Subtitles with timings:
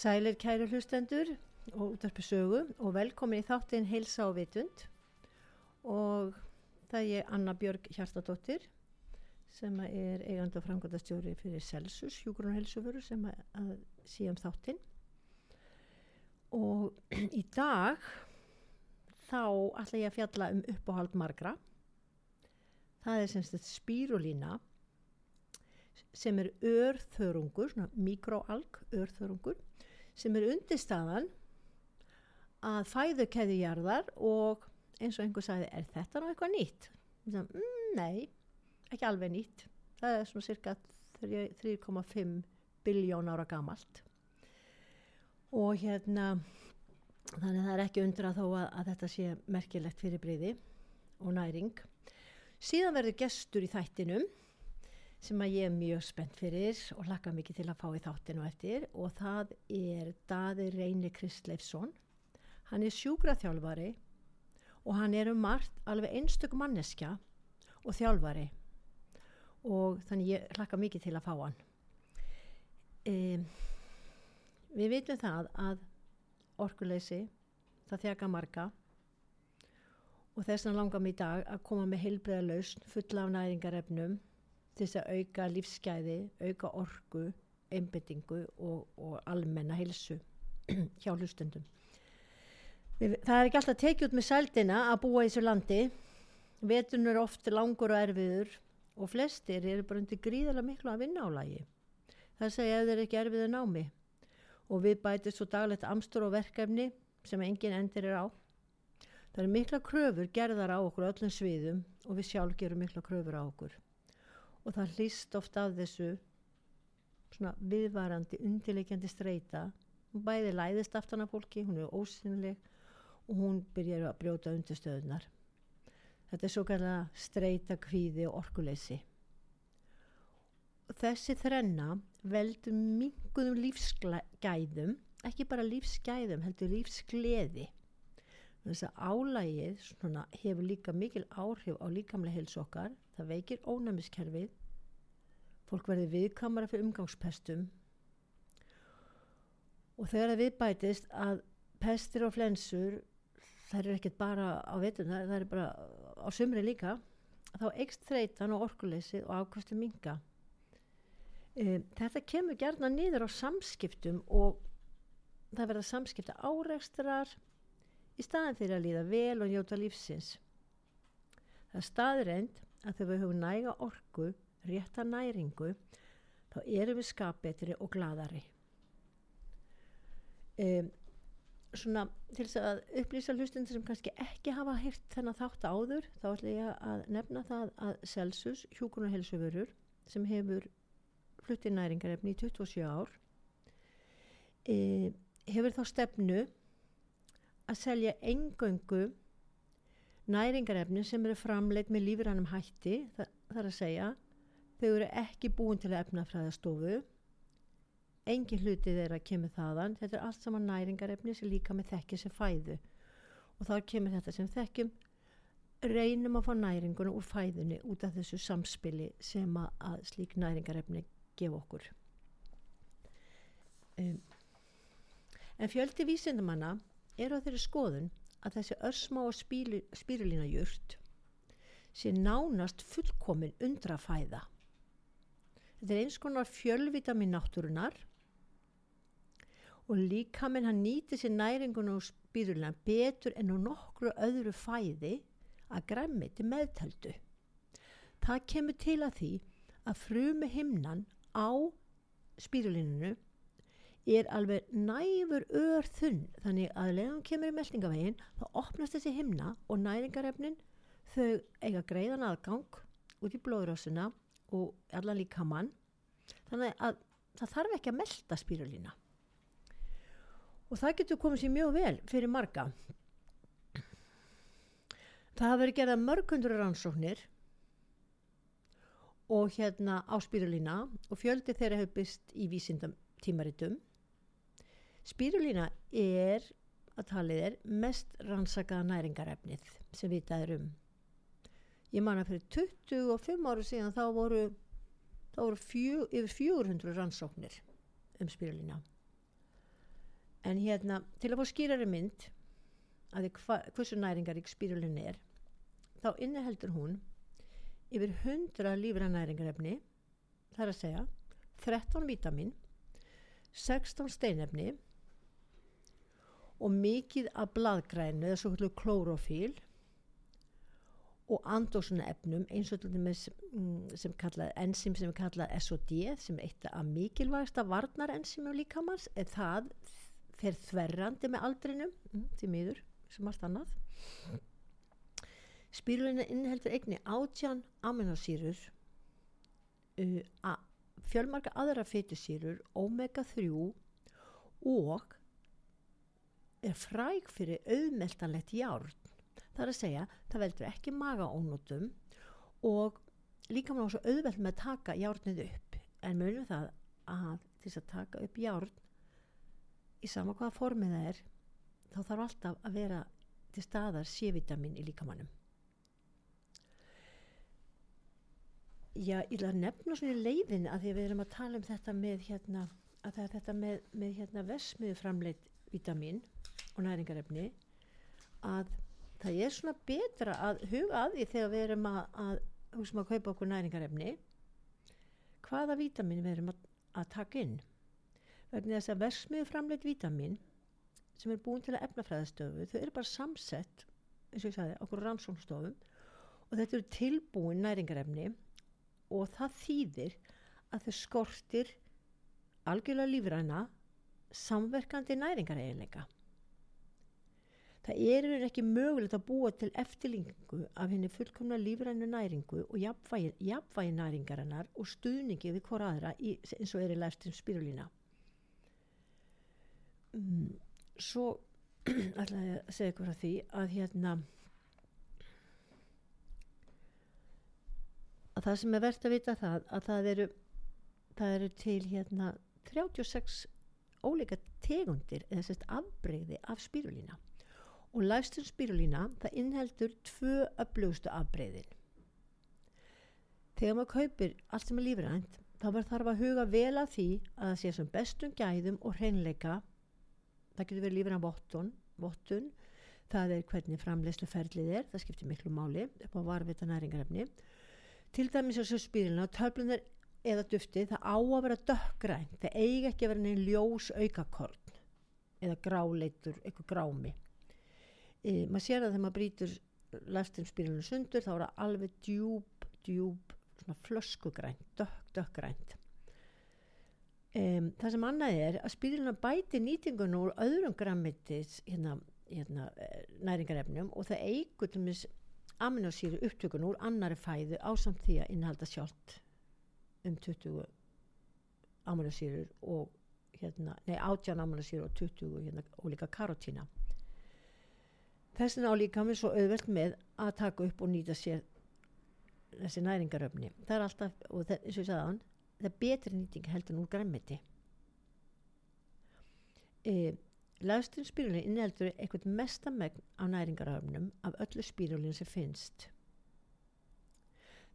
[0.00, 1.28] Sælir kæru hlustendur
[1.72, 4.84] og útarpi sögu og velkomin í þáttinn Heilsa og vitund.
[5.84, 6.30] Og
[6.88, 8.64] það er Anna Björg Hjartadóttir
[9.52, 13.76] sem er eigand og framkvæmdastjóri fyrir Celsus, Hjúgrun og Helsufuru sem að,
[14.08, 14.80] síðan um þáttinn.
[16.56, 16.96] Og
[17.42, 18.10] í dag
[19.28, 19.44] þá
[19.84, 21.58] ætla ég að fjalla um uppáhald margra.
[23.04, 24.56] Það er semst spírulína
[26.16, 29.60] sem er örþörungur, svona mikroalg örþörungur
[30.18, 31.28] sem er undirstaðan
[32.66, 34.66] að fæðu keðijarðar og
[35.00, 36.88] eins og einhver sagði er þetta ná eitthvað nýtt?
[37.30, 38.28] Mm, nei,
[38.90, 39.66] ekki alveg nýtt.
[40.00, 40.76] Það er svona cirka
[41.20, 42.34] 3,5
[42.84, 44.02] biljón ára gamalt.
[45.56, 46.34] Og hérna
[47.30, 50.52] þannig það er ekki undra þó að, að þetta sé merkilegt fyrir breyði
[51.20, 51.72] og næring.
[52.60, 54.26] Síðan verður gestur í þættinum
[55.20, 58.44] sem að ég er mjög spennt fyrir og hlakka mikið til að fá í þáttinu
[58.46, 61.90] eftir og það er Daði Reyni Kristleifsson.
[62.70, 63.90] Hann er sjúgraþjálfari
[64.86, 67.12] og hann er um margt alveg einstök manneskja
[67.84, 68.46] og þjálfari.
[69.68, 71.58] Og þannig ég hlakka mikið til að fá hann.
[73.04, 73.14] E,
[74.72, 75.84] við vitum það að
[76.64, 77.20] orkuleysi
[77.90, 78.66] það þjaka marga
[80.36, 84.18] og þess vegna langar mér í dag að koma með heilbreyða lausn fulla af næringarefnum
[84.80, 86.18] til þess að auka lífsgæði,
[86.48, 87.26] auka orgu,
[87.70, 90.16] einbettingu og, og almenna hilsu
[91.02, 91.66] hjá hlustundum.
[93.00, 95.80] Það er ekki alltaf tekið út með sældina að búa í þessu landi.
[96.70, 98.56] Veturinn er oft langur og erfiður
[99.00, 101.62] og flestir eru bara undir gríðala miklu að vinna á lagi.
[102.40, 103.84] Það segja ef þeir ekki erfiður námi
[104.70, 106.90] og við bætum svo daglegt amstur og verkefni
[107.26, 108.26] sem engin endir er á.
[109.32, 113.36] Það eru mikla kröfur gerðar á okkur öllum sviðum og við sjálf gerum mikla kröfur
[113.36, 113.76] á okkur
[114.64, 116.10] og það hlýst ofta af þessu
[117.34, 119.66] svona viðvarandi undirleikjandi streyta
[120.12, 122.70] hún bæði læðist aftan af fólki hún er ósynileg
[123.30, 125.28] og hún byrjar að brjóta undirstöðunar
[126.30, 129.00] þetta er svo kallega streyta kvíði og orkuleysi.
[131.00, 131.92] Þessi þrenna
[132.30, 134.96] veldur minguðum lífsgæðum
[135.26, 137.68] ekki bara lífsgæðum heldur lífsgleði.
[138.64, 144.48] Þess að álægið svona, hefur líka mikil áhrif á líkamlega heilsu okkar það veikir ónæmiskerfið.
[145.70, 147.68] Fólk verður viðkamara fyrir umgangspestum
[150.00, 151.42] og þegar það viðbætist að
[151.80, 152.96] pestir og flensur
[153.68, 155.66] það er ekkert bara á vetun það er bara
[156.16, 156.96] á sumri líka
[157.60, 160.16] þá eikst þreytan og orkuleysi og ákvæmstu minga
[161.54, 164.58] e, þetta kemur gerna nýður á samskiptum og
[165.52, 167.36] það verða samskipta áreikstrar
[168.18, 170.34] í staðin fyrir að líða vel og njóta lífsins.
[171.70, 174.30] Það er staðreind að þegar við höfum næga orgu,
[174.68, 175.74] rétta næringu,
[176.50, 178.42] þá erum við skapetri og gladari.
[180.60, 180.90] Um,
[181.76, 182.04] svona
[182.34, 186.54] til þess að upplýsa hlustundir sem kannski ekki hafa hýrt þennan þátt áður, þá ætla
[186.56, 189.72] ég að nefna það að Celsus, hjúkunar helsuvörur,
[190.10, 190.66] sem hefur
[191.46, 193.12] fluttið næringarefni í 27 ár,
[194.74, 195.10] um,
[195.50, 196.44] hefur þá stefnu
[197.70, 199.10] að selja engöngu
[200.30, 204.10] næringarefni sem eru framleitt með lífrannum hætti það, það er að segja.
[204.80, 207.00] Þau eru ekki búin til að efna fræðastofu
[208.28, 209.96] engin hluti þeirra kemur þaðan.
[210.00, 212.76] Þetta er allt saman næringarefni sem líka með þekki sem fæðu.
[213.58, 214.90] Og þá kemur þetta sem þekkjum.
[215.90, 221.04] Reynum að fá næringunum úr fæðunni út af þessu samspili sem að, slík næringarefni
[221.40, 221.86] gef okkur.
[224.00, 224.18] Um,
[225.58, 226.74] en fjöldi vísindamanna
[227.20, 228.10] er á þeirri skoðun
[228.44, 230.96] að þessi örsmá og spírulína jurt
[231.96, 234.40] sé nánast fullkomin undra fæða.
[235.80, 237.96] Þetta er eins konar fjölvitamin náttúrunar
[239.90, 245.16] og líka menn hann nýti sér næringun og spírulína betur en á nokkru öðru fæði
[245.70, 247.14] að græmi til meðtældu.
[248.20, 249.32] Það kemur til að því
[249.90, 251.50] að frumi himnan á
[252.40, 253.16] spírulínunu
[254.06, 256.22] er alveg næfur ör þunn.
[256.44, 260.56] Þannig að leiðan kemur í meldingavegin þá opnast þessi himna og næringarefnin
[261.14, 262.80] þau eiga greiðan aðgang
[263.20, 264.10] út í blóðrásuna
[264.56, 265.70] og allan líka mann
[266.48, 266.96] þannig að
[267.38, 268.94] það þarf ekki að melda spírulína.
[270.70, 272.70] Og það getur komið sér mjög vel fyrir marga.
[275.34, 277.20] Það hafa verið gerað mörgundur rannsóknir
[279.30, 283.78] og hérna á spírulína og fjöldi þeirra hefur byst í vísindam tímaritum
[285.10, 286.44] Spírulína er
[286.98, 289.64] að talið er mest rannsakaða næringarefnið
[289.96, 290.68] sem vitað er um.
[291.90, 294.44] Ég man að fyrir 25 áru síðan þá voru,
[295.34, 297.60] þá voru fjö, yfir 400 rannsóknir
[298.20, 298.78] um spírulína.
[300.44, 302.26] en hérna til að fá skýrari mynd
[303.12, 305.18] að því hva, hversu næringarík spírulin er
[306.00, 306.96] þá inniheldur hún
[307.90, 309.74] yfir 100 lífra næringarefni
[310.56, 311.02] það er að segja
[311.66, 312.54] 13 vítamin
[313.52, 314.70] 16 steinefni
[316.60, 319.54] og mikið af bladgrænu svo kallu klórofíl
[321.30, 326.38] og andósuna efnum eins og með, mm, sem kallað enzim sem er kallað SOD sem
[326.42, 329.70] eitt af mikilvægsta varnar enzimum líkamanns er það
[330.40, 332.82] fer þverrandi með aldrinum mm, til miður
[333.14, 333.76] sem allt annað.
[335.70, 338.58] Spírulina innheldur eigni átján aminosýrur
[340.00, 340.56] uh,
[341.12, 343.46] fjölmarka aðra fetusýrur omega 3
[344.66, 345.14] og
[346.66, 348.92] er fræg fyrir auðmeltanlegt járn.
[349.54, 351.88] Það er að segja, það veldur ekki magaónutum
[352.68, 353.00] og
[353.50, 355.80] líka maður svo auðveld með að taka járnið upp.
[356.06, 356.70] En mönum það
[357.10, 358.70] að til að taka upp járn
[360.00, 361.20] í sama hvaða formið það er
[361.90, 363.00] þá þarf alltaf að vera
[363.54, 365.28] til staðar C-vitamin í líkamannum
[369.00, 371.58] Já, ég vil að nefna svona í leiðin að því að við erum að tala
[371.60, 372.64] um þetta með hérna,
[373.06, 376.18] að þetta með, með hérna vesmiðu framleitt vitamin
[376.76, 377.46] og næringarefni
[378.46, 378.70] að
[379.20, 382.38] það er svona betra að huga að því þegar við erum að, að
[382.78, 384.14] húsum að kaupa okkur næringarefni
[385.48, 386.62] hvaða vitamin við erum að,
[387.00, 387.58] að taka inn
[388.52, 390.38] vegna þess að vesmiðu framleitt vitamin
[391.20, 393.84] sem er búin til að efnafræðastöfu þau eru bara samsett
[394.30, 395.74] eins og ég sagði okkur rannsónstofum
[396.50, 398.30] og þetta eru tilbúin næringarefni
[399.14, 400.16] og það þýðir
[400.70, 401.74] að þau skortir
[402.70, 403.60] algjörlega lífræna
[404.30, 406.06] samverkandi næringar eiginleika.
[407.86, 413.30] Það er ekki mögulegt að búa til eftirlingu af henni fullkomna lífrænu næringu og jafnvægi,
[413.48, 417.86] jafnvægi næringarinnar og stuðningi við hvora aðra í, eins og er í læstum spirulína.
[420.12, 420.50] Mm,
[421.00, 421.24] svo
[422.20, 423.32] ætla ég að segja ykkur að því
[423.62, 424.12] að hérna
[428.36, 430.28] að það sem er verðt að vita það að það eru,
[431.16, 432.30] það eru til hérna
[432.74, 433.40] 36
[434.04, 434.36] óleika
[434.68, 437.16] tegundir eða sérst afbreyði af spírulína
[437.92, 441.70] og læstum spírulína það innheldur tvö öflugustu afbreyðin
[443.60, 447.06] þegar maður kaupir allt sem er lífrænt þá verður þarf að huga vel að því
[447.36, 449.60] að það sé sem bestum gæðum og hreinleika.
[450.56, 451.70] Það getur verið lífræn vottun,
[452.00, 452.50] vottun.
[453.10, 457.26] Það er hvernig framleyslu ferlið er það skiptir miklu máli upp á varvita næringarefni.
[458.14, 459.82] Til dæmis á svo spýrluna töflunar
[460.24, 464.74] eða dufti það á að vera dökkgræn það eigi ekki að vera neinn ljós aukakorn
[465.40, 467.12] eða gráleitur eitthvað grámi
[468.24, 469.58] e, maður sér að þegar maður brítur
[470.16, 473.36] lastinspýrlunum sundur þá er það alveg djúb djúb
[473.86, 475.74] flöskugrænt dökk dökkgrænt
[477.34, 477.42] e,
[477.80, 481.96] það sem annað er að spýrluna bæti nýtingun úr öðrum grammitis hérna,
[482.30, 485.06] hérna, e, næringarefnum og það eigur til mis
[485.60, 489.18] aminosýru upptökun úr annari fæðu ásamt því að innhalda sjálft
[490.08, 490.64] um 20
[491.90, 492.88] aminosýrur og
[493.40, 496.66] hérna, nei 18 aminosýrur og 20 hérna, ólíka karotína
[498.40, 501.44] þessin álíka mér svo auðvelt með að taka upp og nýta sér
[502.56, 505.20] þessi næringaröfni það er alltaf, og það, eins og ég sagði hann
[505.60, 507.40] það er betri nýting heldur en úr græmmiti
[509.84, 510.18] eða
[510.60, 515.86] Læstum spírulin innheldur eitthvað mestamegn á næringaröfnum af öllu spírulin sem finnst.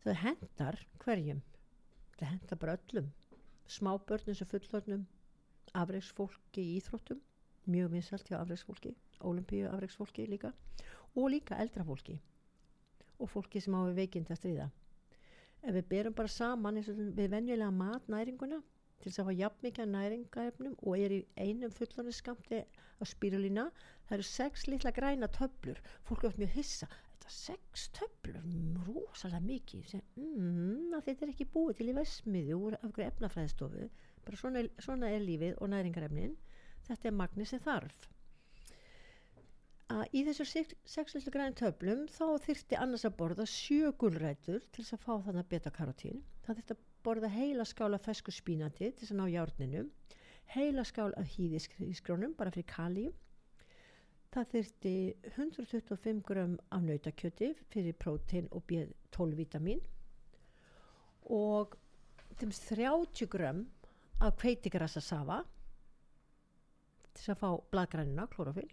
[0.03, 1.39] Það hendar hverjum.
[2.19, 3.07] Það hendar bara öllum.
[3.67, 5.07] Smábörnum sem fullornum,
[5.73, 7.23] afreiksfólki í Íþróttum,
[7.65, 8.93] mjög vinsalt hjá afreiksfólki,
[9.23, 10.53] ólimpíu afreiksfólki líka
[11.15, 12.19] og líka eldrafólki
[13.19, 14.69] og fólki sem á við veikind að stríða.
[15.65, 18.59] Ef við berum bara saman við venjulega matnæringuna
[18.99, 23.65] til þess að hafa jafn mikið næringaefnum og er í einum fullanisskamti á spírulína
[24.05, 25.81] það eru sex litla græna töflur.
[26.07, 26.89] Fólk er mjög hissa.
[27.11, 28.41] Þetta er sex töflur,
[28.87, 29.95] rosalega mikið.
[30.21, 33.87] Mm, þetta er ekki búið til í vesmiðu af hverju efnafræðistofu.
[34.25, 36.35] Bara svona, svona er lífið og næringarefnin.
[36.89, 38.09] Þetta er magnið sem þarf
[39.93, 40.49] að í þessar
[40.95, 45.49] sex litla græna töflum þá þyrti annars að borða sjögulrætur til þess að fá þannig
[45.51, 49.83] beta-karotín það þurft að borða heila skál af fesku spínati til þess að ná hjárninu
[50.53, 53.05] heila skál af hýðiskrónum bara fyrir kali.
[54.33, 54.93] Það þurfti
[55.31, 59.81] 125 gram af nautakjöti fyrir prótein og B12 vitamin
[61.31, 61.77] og
[62.39, 63.63] 30 gram
[64.21, 65.41] af kveitigrassa safa
[67.15, 68.67] til að fá bladgrænina, klórofil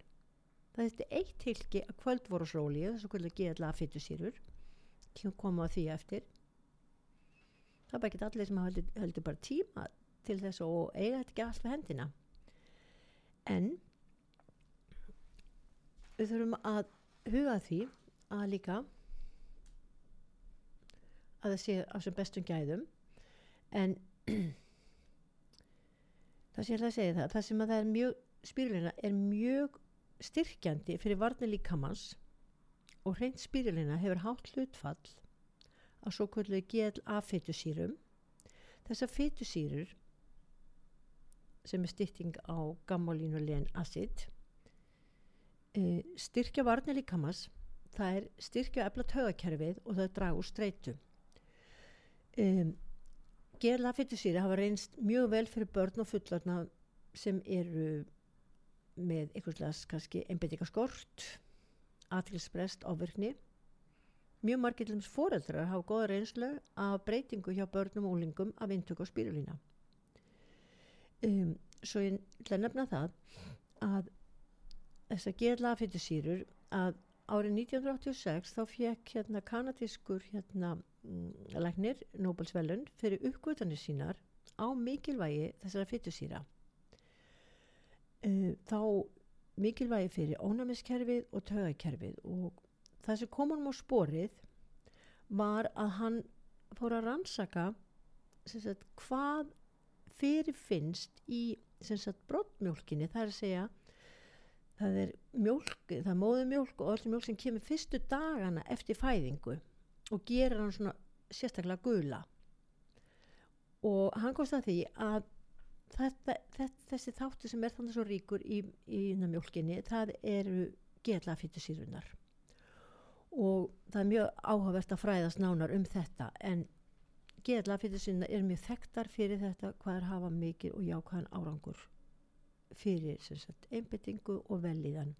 [0.73, 4.39] það þurfti eitt hilki af kvöldvorusróli þess að kvölda geðla að fytusýrur
[5.37, 6.23] koma á því eftir.
[7.91, 9.83] Það bara ekki allir sem heldur, heldur bara tíma
[10.25, 12.07] til þess og eiga þetta ekki allt fyrir hendina.
[13.53, 13.69] En
[16.17, 16.83] við þurfum að
[17.29, 17.79] huga að því
[18.33, 18.79] að líka
[21.43, 22.83] að það sé á sem bestum gæðum.
[23.83, 23.95] En
[26.55, 29.82] það sé að segja það það sem að það er mjög spýrulina er mjög
[30.23, 32.13] styrkjandi fyrir varnir líkamanns
[33.03, 35.11] og hreint spýrulina hefur hátt hlutfall
[36.03, 37.97] að svo kvöldu GLA fytusýrum
[38.87, 39.91] þessar fytusýrur
[41.67, 44.27] sem er styrting á gammálínulegin acid
[45.77, 47.47] uh, styrkja varnir líkamanns
[47.93, 50.95] það er styrkja efla tögakerfið og það dragu streitu.
[52.41, 52.73] Um,
[53.61, 56.63] GLA fytusýri hafa reynst mjög vel fyrir börn og fullarna
[57.13, 58.03] sem eru
[58.95, 61.25] með einhverslega kannski einbindingaskort
[62.13, 63.33] aðtilsprest ávirkni
[64.43, 66.49] mjög þess foreldrar hafa goða reynslu
[66.85, 69.55] af breytingu hjá börnum og úlingum af intöku á spírulína.
[71.23, 73.09] Um, svo ég ætla að nefna það
[73.87, 74.11] að
[75.09, 76.43] þess að gera fytusýrur
[76.75, 76.99] að
[77.31, 84.19] árið 1986 þá fekk hérna kanadískur hérna mm, læknir Nobelsvelun fyrir uppgötanir sínar
[84.59, 86.43] á mikilvægi þessara fytusýra
[88.27, 88.79] uh, þá
[89.63, 92.63] mikilvægi fyrir ónæmiskerfið og tögakerfið og
[93.05, 94.39] það sem kom hann á sporið
[95.29, 96.17] var að hann
[96.77, 97.67] fór að rannsaka
[98.49, 99.53] sagt, hvað
[100.17, 101.43] fyrir finnst í
[102.29, 103.63] brottmjólkinni það er að segja
[104.79, 105.13] það er
[105.45, 109.57] mjólk, það er móðu mjólk og öll mjólk sem kemur fyrstu dagana eftir fæðingu
[110.11, 110.93] og gerir hann svona
[111.33, 112.21] sérstaklega gula.
[113.83, 115.29] Og hann komst að því að
[115.93, 120.67] þetta, þetta, þessi þáttu sem er þannig svo ríkur í, í mjólkinni það eru
[121.07, 122.07] gelafítusýrunar
[123.33, 126.65] og það er mjög áhugavert að fræðast nánar um þetta en
[127.47, 131.83] gelafítusýrunar er mjög þekktar fyrir þetta hvað er hafa mikið og jákvæðan árangur
[132.73, 135.13] fyrir sagt, einbyttingu og velíðan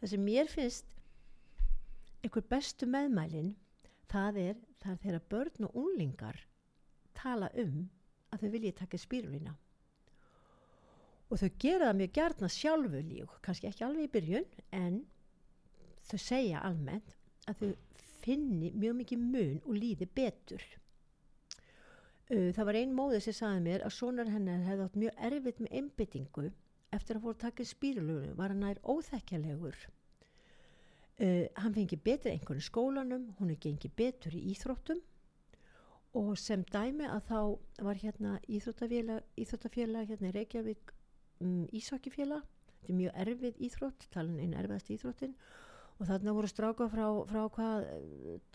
[0.00, 0.96] það sem mér finnst
[2.22, 3.54] einhver bestu meðmælin
[4.12, 6.40] það er það er þegar börn og unlingar
[7.16, 7.84] tala um
[8.32, 9.54] að þau vilja taka spírulina
[11.32, 15.00] og þau gera það mjög gert sjálfu lík, kannski ekki alveg í byrjun en
[16.10, 17.16] þau segja almennt
[17.48, 17.70] að þau
[18.22, 20.62] finni mjög mikið mun og líði betur.
[22.28, 25.74] Það var ein móði sem saði mér að sonar hennar hefði átt mjög erfitt með
[25.80, 26.44] einbyttingu
[26.92, 29.76] eftir að fóra að taka spírulögunum var hann nær óþekkjalegur
[31.24, 35.00] uh, hann fengi betur einhvern skólanum, hún er gengið betur í íþróttum
[36.20, 37.38] og sem dæmi að þá
[37.88, 40.92] var hérna íþróttafélag hérna í Reykjavík
[41.42, 42.46] um, Ísakifélag
[42.82, 45.34] þetta er mjög erfið íþrótt talin einn erfiðast íþróttin.
[46.00, 47.84] Og þarna voru stráka frá, frá hvað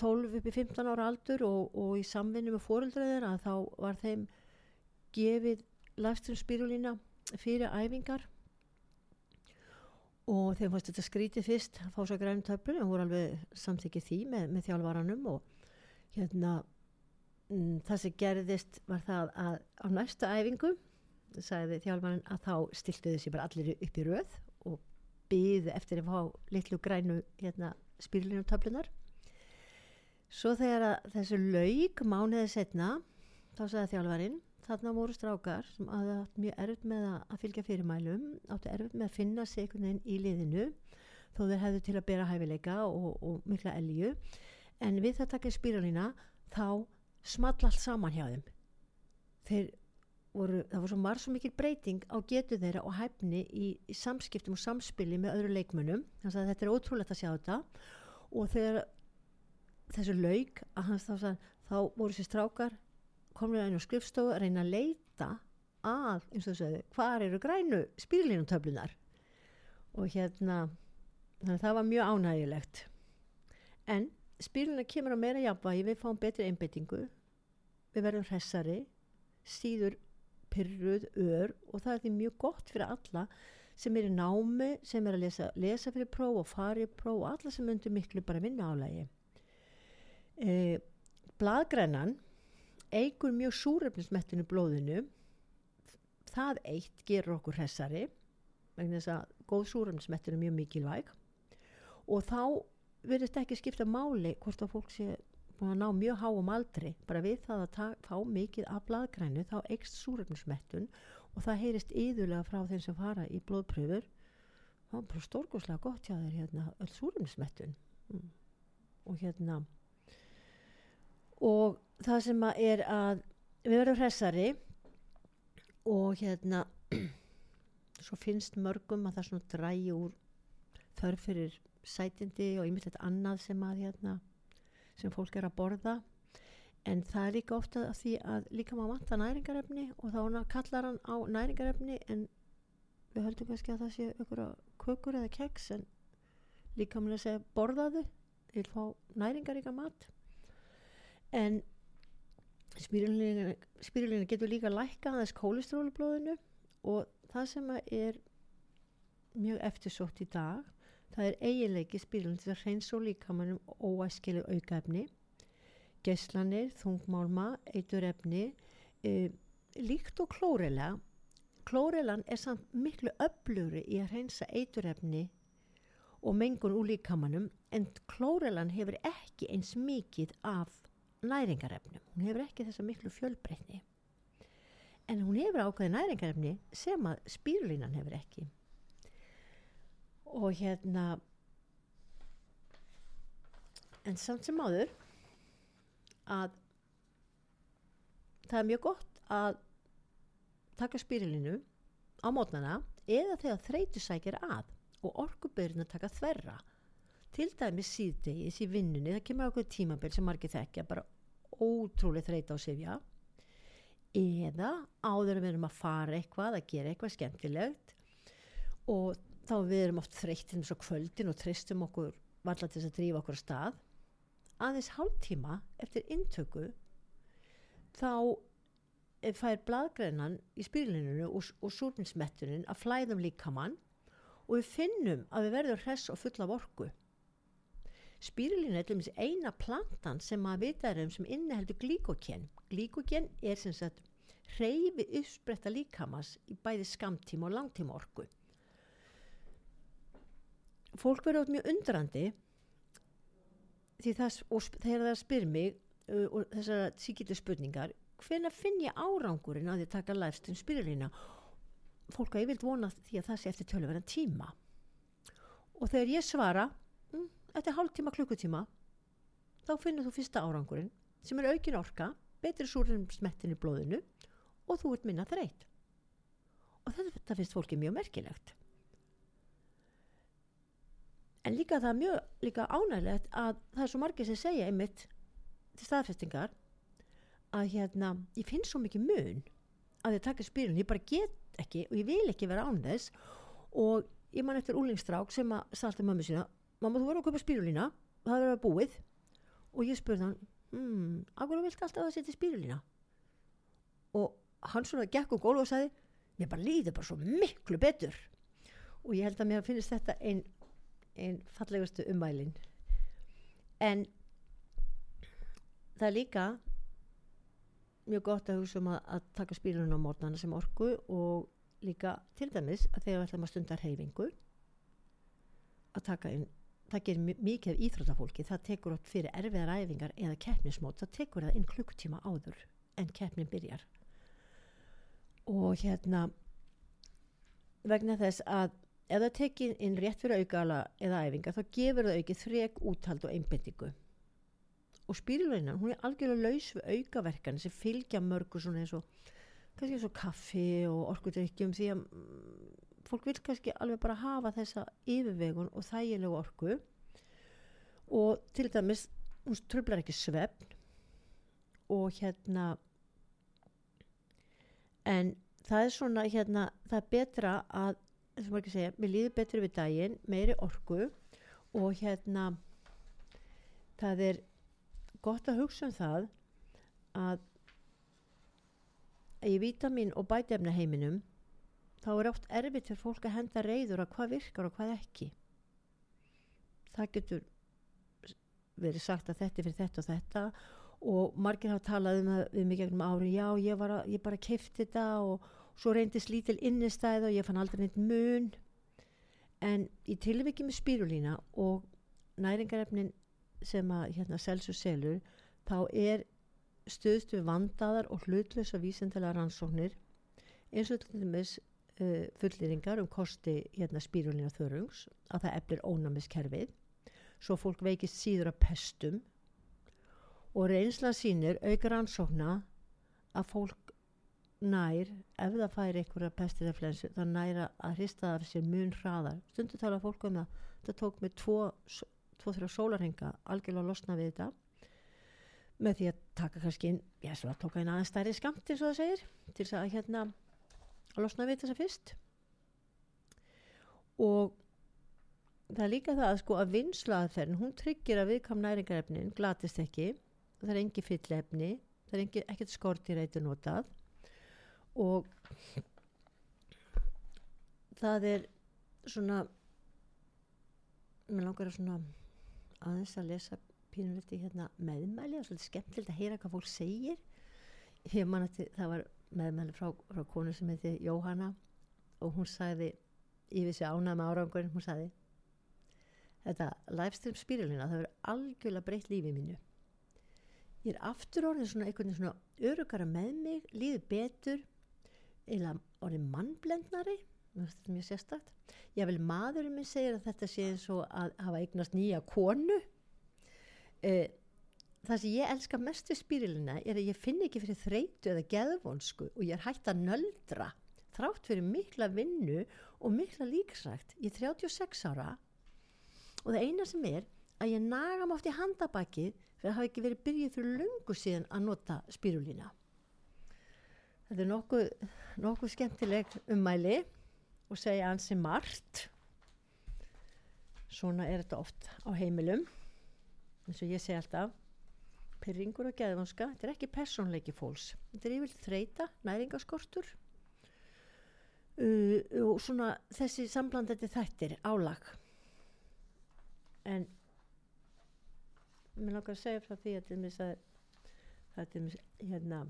[0.01, 3.53] 12 upp í 15 ára aldur og, og í samvinni með fóröldræðir að þá
[3.85, 4.25] var þeim
[5.15, 5.61] gefið
[6.03, 6.97] lafstrum spírulína
[7.39, 8.25] fyrir æfingar.
[10.27, 14.07] Og þeim fannst þetta skrítið fyrst að fá svo grænum töflur en voru alveg samþykkið
[14.09, 15.69] því með, með þjálfvaranum og
[16.17, 16.57] hérna
[17.53, 20.73] m, það sem gerðist var það að á næsta æfingu
[21.45, 24.37] sagði þjálfvaran að þá stiltuði sér bara allir upp í röð
[24.69, 24.79] og
[25.31, 28.89] byði eftir að fá litlu grænu hérna, spýrlinu töflunar
[30.29, 32.89] svo þegar þessu laug mánuðið setna
[33.57, 38.71] þá sagði þjálfvarinn þarna voru strákar sem aða mjög erfitt með að fylgja fyrirmælum áttu
[38.73, 40.65] erfitt með að finna sig einhvern veginn í liðinu
[41.37, 44.13] þó þeir hefðu til að bera hæfileika og, og mikla elju.
[44.83, 46.07] En við það takkið spíralina
[46.53, 46.85] þá
[47.27, 48.43] small allt saman hjá þeim.
[49.47, 49.69] Þeir
[50.37, 53.95] voru það voru svo marg svo mikil breyting á getu þeirra og hæfni í, í
[53.97, 56.03] samskiptum og samspili með öðru leikmönnum.
[56.23, 57.57] Þannig að þetta er ótrúlegt að sjá þetta.
[58.37, 58.81] Og þegar
[59.95, 61.35] þessu laug hans þá,
[61.69, 62.77] þá voru sér strákar
[63.37, 65.29] komur það inn á skrifstofu að reyna að leita
[65.85, 68.95] að, eins og þess að hvað eru grænu spýrlínutöflunar
[69.97, 70.57] og hérna
[71.39, 72.83] þannig að það var mjög ánægilegt
[73.93, 74.09] en
[74.43, 77.03] spýrlínunar kemur á meira jafnvægi við fáum betri einbeitingu
[77.95, 78.79] við verðum hressari
[79.47, 79.97] síður
[80.57, 83.27] pyrruð, ör og það er því mjög gott fyrir alla
[83.77, 87.29] sem er í námi, sem er að lesa, lesa fyrir próf og fari próf og
[87.31, 89.05] alla sem undir miklu bara vinna álægi
[90.41, 90.79] e,
[91.37, 92.15] Bladgrænan
[92.91, 95.03] eigur mjög súrefnismettinu blóðinu.
[96.31, 98.07] Það eitt gerur okkur hressari
[98.77, 101.11] vegna þess að góð súrefnismettinu er mjög mikilvæg.
[102.07, 102.41] Og þá
[103.07, 105.15] verðist ekki skipta máli hvort að fólk sé
[105.65, 106.93] að ná mjög háum aldri.
[107.09, 110.85] Bara við það að fá mikið af bladgrænu þá eikst súrefnismettun
[111.33, 114.05] og það heyrist yðurlega frá þeim sem fara í blóðpröfur
[114.87, 117.75] það er bara stórgóðslega gott hjá þeir hérna öll súrefnismettun.
[118.07, 118.29] Mm.
[119.07, 119.57] og hérna
[121.43, 123.23] og það sem að er að
[123.67, 124.45] við verðum hressari
[125.91, 126.61] og hérna
[128.05, 130.15] svo finnst mörgum að það svona drægi úr
[131.01, 134.17] þörf fyrir sætindi og ymmislegt annað sem að hérna,
[134.97, 135.95] sem fólk er að borða.
[136.87, 140.99] En það er líka ofta því að líka maður vanta næringarefni og þá kallar hann
[141.03, 142.27] á næringarefni en
[143.13, 144.43] við höldum kannski að það sé ykkur
[144.83, 145.83] kökur eða keks en
[146.79, 148.03] líka maður að segja borðaðu
[148.53, 148.83] ég vil fá
[149.19, 150.07] næringaríka mat.
[151.35, 151.59] En
[152.77, 156.37] spýrulina getur líka lækka aðeins kólistrólublóðinu
[156.87, 158.19] og það sem er
[159.37, 160.63] mjög eftirsótt í dag
[161.15, 165.07] það er eiginleiki spýrulina til að hreins og líka mannum óæskilu aukaefni
[166.07, 168.45] geslanir, þungmálma, eiturefni
[169.03, 169.29] e,
[169.75, 170.93] líkt og klórela.
[171.67, 175.25] Klórelan er samt miklu öflugri í að hreinsa eiturefni
[176.23, 180.71] og mengun úr líkamannum en klórelan hefur ekki eins mikið af
[181.27, 182.03] næringarefnum.
[182.15, 183.81] Hún hefur ekki þessa miklu fjölbreytni.
[185.11, 188.47] En hún hefur ákveði næringarefni sem að spýrlínan hefur ekki
[190.35, 191.07] og hérna
[194.07, 194.91] en samt sem áður
[196.31, 196.53] að
[198.47, 199.59] það er mjög gott að
[200.79, 201.57] taka spýrlínu
[202.23, 204.73] á mótnana eða þegar þreytusækir að
[205.05, 206.55] og orkubyrjun að taka þverra.
[207.35, 211.03] Til dæmis síðdegis í vinnunni það kemur ákveð tímabill sem margir þekkja bara
[211.61, 212.97] ótrúlega þreita á sifja
[214.17, 214.71] eða
[215.05, 217.93] áður við erum að fara eitthvað að gera eitthvað skemmtilegt.
[218.89, 222.11] Og þá við erum oft þreytið eins og kvöldin og tristum okkur
[222.47, 223.79] varla til þess að drífa okkur á stað
[224.67, 226.67] aðeins hálf tíma eftir intöku
[227.97, 228.13] þá
[229.37, 233.75] fær bladgrennan í spýrlininu og, og súrninsmettunin að flæðum líkamann
[234.47, 236.91] og við finnum að við verðum hress og fulla af orku
[238.17, 242.47] Spírulínu er til eina plantan sem að vita er um sem inneheldur glíkoken.
[242.71, 243.99] Glíkoken er sem sagt
[244.55, 248.25] hreyfi uppspretta líkamas í bæði skamtíma og langtíma orku.
[250.97, 252.25] Fólk verður átt mjög undrandi
[254.01, 255.73] það, og þegar það spyr mig
[256.09, 261.09] uh, og þessara síkilu spurningar hvena finn ég árangurinn að því taka læfstum spirulína
[262.15, 264.47] fólk að ég vilt vona því að það sé eftir tölverðan tíma.
[265.77, 266.69] Og þegar ég svara
[267.57, 268.63] eftir hálf tíma klukkutíma
[269.67, 270.91] þá finnur þú fyrsta árangurinn
[271.25, 273.99] sem er aukin orka, betri súrum smettin í blóðinu
[274.67, 275.65] og þú ert minna þreyt
[276.87, 278.53] og þetta finnst fólki mjög merkilegt
[281.47, 285.05] en líka það er mjög líka ánægilegt að það er svo margir sem segja einmitt
[285.77, 286.55] til staðfestingar
[287.55, 289.43] að hérna ég finn svo mikið mun
[290.05, 293.11] að ég taka spyrun, ég bara get ekki og ég vil ekki vera án þess.
[293.77, 296.45] Og ég man eftir úlingstrák sem að salta mömmu sína
[296.83, 298.97] mamma þú verður að köpa spírulína og það verður að búið.
[299.73, 300.35] Og ég spurði hann
[300.73, 302.81] hmm, af hverju vilt alltaf að setja spírulína
[304.17, 305.91] og hann svona gekk og gólf og sagði
[306.37, 308.15] mér bara líði bara svo miklu betur.
[309.05, 310.43] Og ég held að mér finnst þetta einn
[311.17, 312.53] ein fallegustu umvælin
[313.81, 314.05] en
[315.97, 316.47] það er líka
[318.07, 321.49] mjög gott að hugsa um að, að taka spírunum á mótnana sem orku og
[321.85, 324.29] líka til dæmis að þegar við ætlum að stunda reyfingu
[325.97, 326.47] að taka inn
[326.91, 331.47] það gerir mikið af íþrótafólki það tekur átt fyrir erfiðar æfingar eða keppnismót, það tekur
[331.47, 332.61] það inn klukktíma áður
[332.97, 333.83] en keppnin byrjar.
[335.51, 336.27] Og hérna
[337.87, 338.71] vegna þess að
[339.07, 343.25] ef það tekir inn rétt fyrir aukala eða æfingar þá gefur það aukið þreg úthald
[343.25, 343.91] og einbindingu
[345.07, 349.05] og spýrilvæginan, hún er algjörlega laus við aukaverkan sem fylgja mörgur svona eins og
[349.77, 352.01] kannski eins og kaffi og orkudrykkjum því að
[353.07, 356.75] fólk vil kannski alveg bara hafa þessa yfirvegun og þægilegu orku.
[358.07, 359.05] Og til dæmis
[359.45, 360.75] hún tröflar ekki svefn
[361.93, 362.73] og hérna
[365.07, 365.31] en
[365.69, 368.01] það er svona hérna það er betra að
[368.37, 371.07] að maður ekki segja, mér líður betri við daginn meiri orku
[371.77, 372.47] og hérna
[373.97, 374.41] það er
[375.25, 376.27] gott að hugsa um það
[377.17, 377.45] að
[379.47, 381.19] í vítamin og bætefna heiminum
[382.03, 385.27] þá er oft erfitt fyrir fólk að henda reyður að hvað virkar og hvað ekki.
[386.95, 387.45] Það getur
[388.77, 390.43] verið sagt að þetta er fyrir þetta og þetta
[391.13, 394.39] og margir hafa talað um það við mig gegnum ári já ég, að, ég bara
[394.47, 398.49] kefti þetta og svo reyndist lítil innistæð og ég fann aldrei neitt mun.
[399.61, 401.85] En í tilviki með spírulína og
[402.41, 403.13] næringarefnin
[403.65, 405.21] sem að hérna selsu selur
[405.69, 406.25] þá er
[406.87, 409.95] stöðstu vandaðar og hlutlösa vísendilega rannsóknir
[410.71, 411.57] eins og til dæmis
[412.01, 416.69] uh, fullýringar um kosti hérna, spírulina þörungs að það eflir ónæmiskerfið.
[417.39, 419.21] Svo fólk veikist síður af pestum.
[420.57, 422.61] Og reynsla sínir aukar ansókna
[423.37, 423.86] að fólk
[424.65, 428.93] nær ef það fær einhverja pestir eða flensu þá nær að hrista af sér mun
[429.01, 429.41] hraðar.
[429.53, 431.57] Stundu tala fólk um það það tók mig tvo,
[432.41, 434.49] tvo þrjá sólarhenga algjörlega að losna við þetta
[435.77, 438.87] með því að taka kannski já, svo að tóka inn aðeins stærri skamt eins og
[438.87, 439.25] það segir
[439.57, 440.23] til að hérna
[441.13, 442.13] að losna við þessa fyrst.
[444.17, 444.55] Og
[445.67, 450.13] það er líka það að sko að vinslaðferðin hún tryggir að viðkam næringarefnin glatist ekki
[450.61, 451.71] það er engi fyllefni
[452.07, 453.91] það er engi, ekkert skortir eitthvað notað
[454.97, 455.27] og
[458.01, 458.45] það er
[459.07, 459.43] svona
[461.27, 461.97] mér langar að svona
[462.87, 463.57] aðeins að lesa
[463.93, 465.37] pínulegt í hérna meðmæli.
[465.39, 467.21] Er svolítið skemmtilegt að heyra hvað fólk segir.
[468.13, 469.05] Ég man að það var
[469.37, 471.51] meðmæli frá, frá konu sem heiti Jóhanna
[472.23, 472.93] og hún sagði
[473.51, 475.07] vissi ánað með árangurinn hún sagði
[476.47, 479.57] þetta livestream spírulina það verður algjörlega breytt lífið mínu.
[480.85, 484.63] Ég er aftur orðin svona einhvern veginn svona örugara með mig líður betur
[485.47, 487.17] orðin mannblendnari
[487.57, 488.73] þetta er mjög sérstakt.
[488.97, 492.77] Ég vil maðurinn minn segir að þetta sé eins og að hafa eignast nýja konu.
[494.05, 494.27] Eh,
[495.07, 498.45] það sem ég elska mest við spírulina er að ég finn ekki fyrir þreytu eða
[498.51, 500.69] geðvonsku og ég er hægt að nöldra
[501.17, 502.61] þrátt fyrir mikla vinnu
[502.99, 505.31] og mikla líksrækt ég er 36 ára
[506.43, 507.23] og það eina sem er
[507.63, 511.49] að ég naga mátt í handabaki fyrir að hafa ekki verið byrjuð fyrir lungu síðan
[511.49, 512.69] að nota spírulína
[514.27, 514.89] þetta er nokkuð,
[515.43, 516.97] nokkuð skemmtileg ummæli
[517.71, 519.07] og segja ansi margt.
[520.87, 522.63] Svona er þetta oft á heimilum
[523.67, 524.53] eins og ég segi alltaf.
[525.43, 527.91] Pyrringur og geðvanska þetta er ekki personleiki fólks.
[528.13, 530.07] Þetta er yfir þreita, næringaskortur
[531.83, 535.03] uh, og svona þessi samblandandi þættir álag.
[536.87, 537.05] En
[538.97, 540.11] mér langar að segja frá því að
[541.57, 541.97] það er
[542.31, 542.63] hérna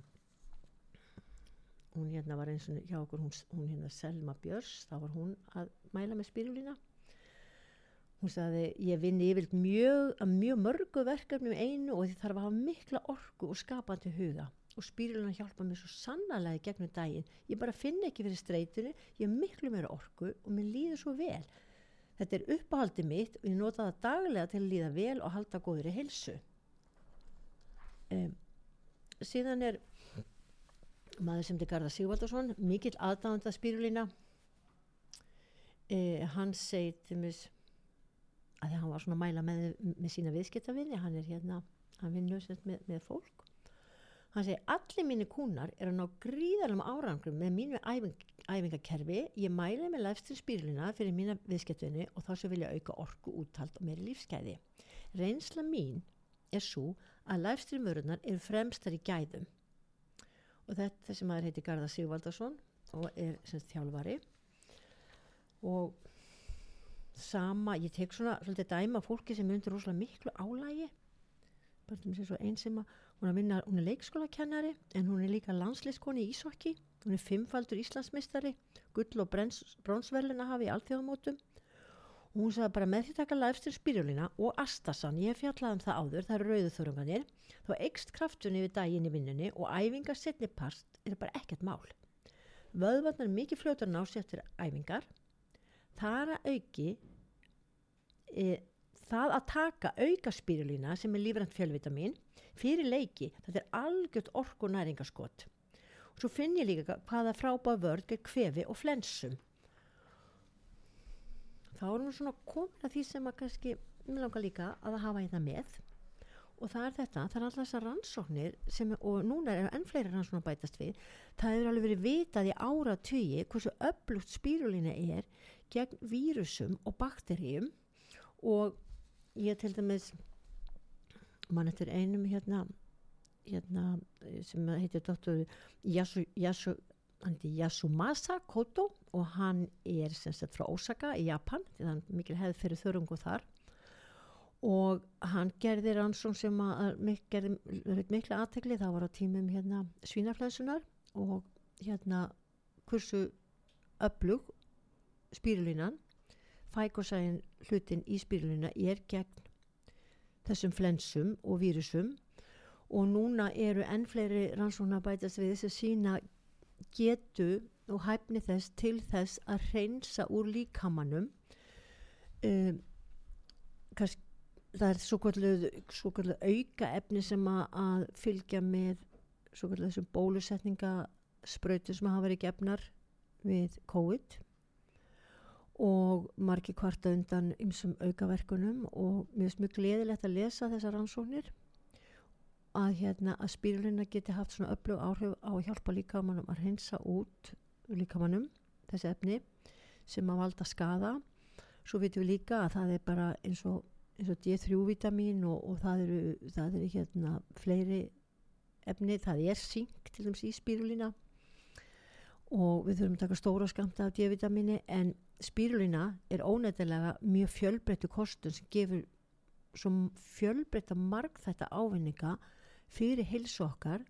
[1.97, 5.33] hún hérna var eins og hjá okkur hún, hún hérna Selma Björns þá var hún
[5.57, 6.77] að mæla með spírulína
[8.21, 12.45] hún sagði ég vinni yfir mjög, mjög mörgu verkefni með einu og því þarf að
[12.47, 14.47] hafa mikla orgu og skapandi huga.
[14.77, 17.29] Og spírulína hjálpa mér svo sannlega gegnum daginn.
[17.49, 21.45] Ég bara finn ekki fyrir streytinu ég miklu meira orgu og mér líður svo vel.
[22.17, 25.61] Þetta er uppáhaldi mitt og ég nota það daglega til að líða vel og halda
[25.65, 26.37] góður í heilsu.
[28.13, 28.33] Um,
[29.21, 29.81] síðan er
[31.23, 34.07] maður sem til Garðar Sigvaldarsson, mikill aðdáðanda spírulína.
[35.87, 37.37] Uh, hann segir til mér
[38.65, 41.61] að hann var svona að mæla með, með sína viðskiptavinni, hann er hérna,
[42.01, 43.45] hann vinnur með, með fólk.
[44.35, 49.21] Hann segi allir mínir kúnar er að ná gríðalum árangrum með mínu æfing, æfingakerfi.
[49.39, 53.79] Ég mæli með lefstil spýrluna fyrir mína viðskiptunni og þá sem vilja auka orku úttalt
[53.79, 54.57] og meiri lífskeiði
[55.15, 56.01] reynsla mín
[56.53, 56.93] er svo
[57.27, 59.45] að lefstil mörðunar eru fremstar í gæðum
[60.67, 62.57] og þetta sem aður heiti Garðar Sigvaldarsson
[62.97, 64.17] og er semst þjálfari
[65.67, 65.95] og
[67.17, 70.89] sama, ég tek svona svolítið dæma fólki sem undir rosalega miklu álægi
[71.87, 72.85] bara sem sé svo einsima
[73.19, 76.75] Hún er, vinna, hún er leikskólakennari en hún er líka landslískoni í Ísokki.
[77.01, 78.51] Hún er fimmfaldur Íslandsmistari,
[78.93, 79.31] gull og
[79.87, 81.39] brónsverlina hafi í alþjóðamótum.
[82.37, 85.79] Og hún sagði bara með því taka læfstir spyrjulina og astasan, ég hef fjallað um
[85.81, 87.23] það áður, það eru rauðuþörunganir,
[87.65, 91.81] þá ekst kraftunni við daginn í vinnunni og æfingar setni part er bara ekkert mál.
[92.77, 95.09] Vöðvarnar mikið fljótar nási eftir æfingar.
[95.97, 96.87] Það að auki...
[98.37, 98.47] E,
[99.09, 102.13] það að taka auka spirulína sem er lífrænt fjölvitamin
[102.53, 105.49] fyrir leiki, þetta er algjört orku næringaskott
[106.17, 109.35] og svo finn ég líka hvaða frábæð vörð er kvefi og flensum
[111.77, 113.75] þá erum við svona komin að því sem að kannski
[114.07, 115.77] mér langar líka að hafa hérna með.
[116.57, 120.09] Og það er þetta, það er alltaf þessar rannsóknir sem, og núna er enn fleiri
[120.09, 120.97] rannsóknir bætast við,
[121.37, 125.27] það hefur alveg verið vitað í ára tugi hversu öflugt spírulína er
[125.73, 127.69] gegn vírusum og bakterjum
[128.41, 128.73] og
[129.37, 130.09] ég til dæmis
[131.53, 132.65] mann eftir einum hérna,
[133.45, 133.99] hérna
[134.43, 135.43] sem heitir doktor
[135.83, 136.73] Yasu, Yasu,
[137.43, 142.81] Yasumasa Koto og hann er sagt, frá Osaka í Japan því er mikil hefð fyrir
[142.81, 143.45] þörungu þar.
[144.67, 146.99] Og hann gerði rannsón sem að
[147.29, 147.57] gerði
[148.09, 150.81] miklu aðtegli það var á tímum hérna svínarflæsunar
[151.13, 151.43] og
[151.85, 152.27] hérna
[152.89, 153.27] kursu
[154.01, 154.49] öflug
[155.37, 155.97] spýrulínan
[156.77, 159.45] fækosæðin hlutin í spýrluna er gegn
[160.47, 162.15] þessum flensum og vírusum.
[162.89, 166.13] Og núna eru enn fleiri rannsóna bætast við þess að sína
[166.97, 171.29] getu og hæfni þess til þess að reynsa úr líkamannum
[172.45, 172.79] um,
[173.97, 178.97] það er svo kvöldu auka efni sem að, að fylgja með
[179.53, 180.91] svo kvöldu þessum bólusetninga
[181.47, 182.83] sprautu sem hafa verið gefnar
[183.47, 184.37] við COVID
[185.87, 191.51] og margi kvarta undan ymsum aukaverkunum og mér finnst mjög gleðilegt að lesa þessar rannsóknir
[192.77, 196.99] að, hérna, að spírulina geti haft svona öflug áhrif á að hjálpa líkamannum að hreinsa
[197.05, 197.53] út
[197.89, 198.47] líkamannum
[198.91, 199.39] þessi efni
[200.07, 201.13] sem að valda skada
[201.87, 203.83] svo vitum við líka að það er bara eins og,
[204.23, 206.19] og D3-vitamin og, og það eru,
[206.55, 208.01] það eru hérna fleiri
[208.87, 211.11] efni, það er synk til dæmis í spírulina
[212.55, 215.11] og við þurfum að taka stóra skamta af D-vitamini en
[215.43, 219.03] spírulina er ónættilega mjög fjölbreyttu kostun sem gefur
[220.37, 222.37] fjölbreytta marg þetta ávinninga
[222.91, 224.03] fyrir hilsu okkar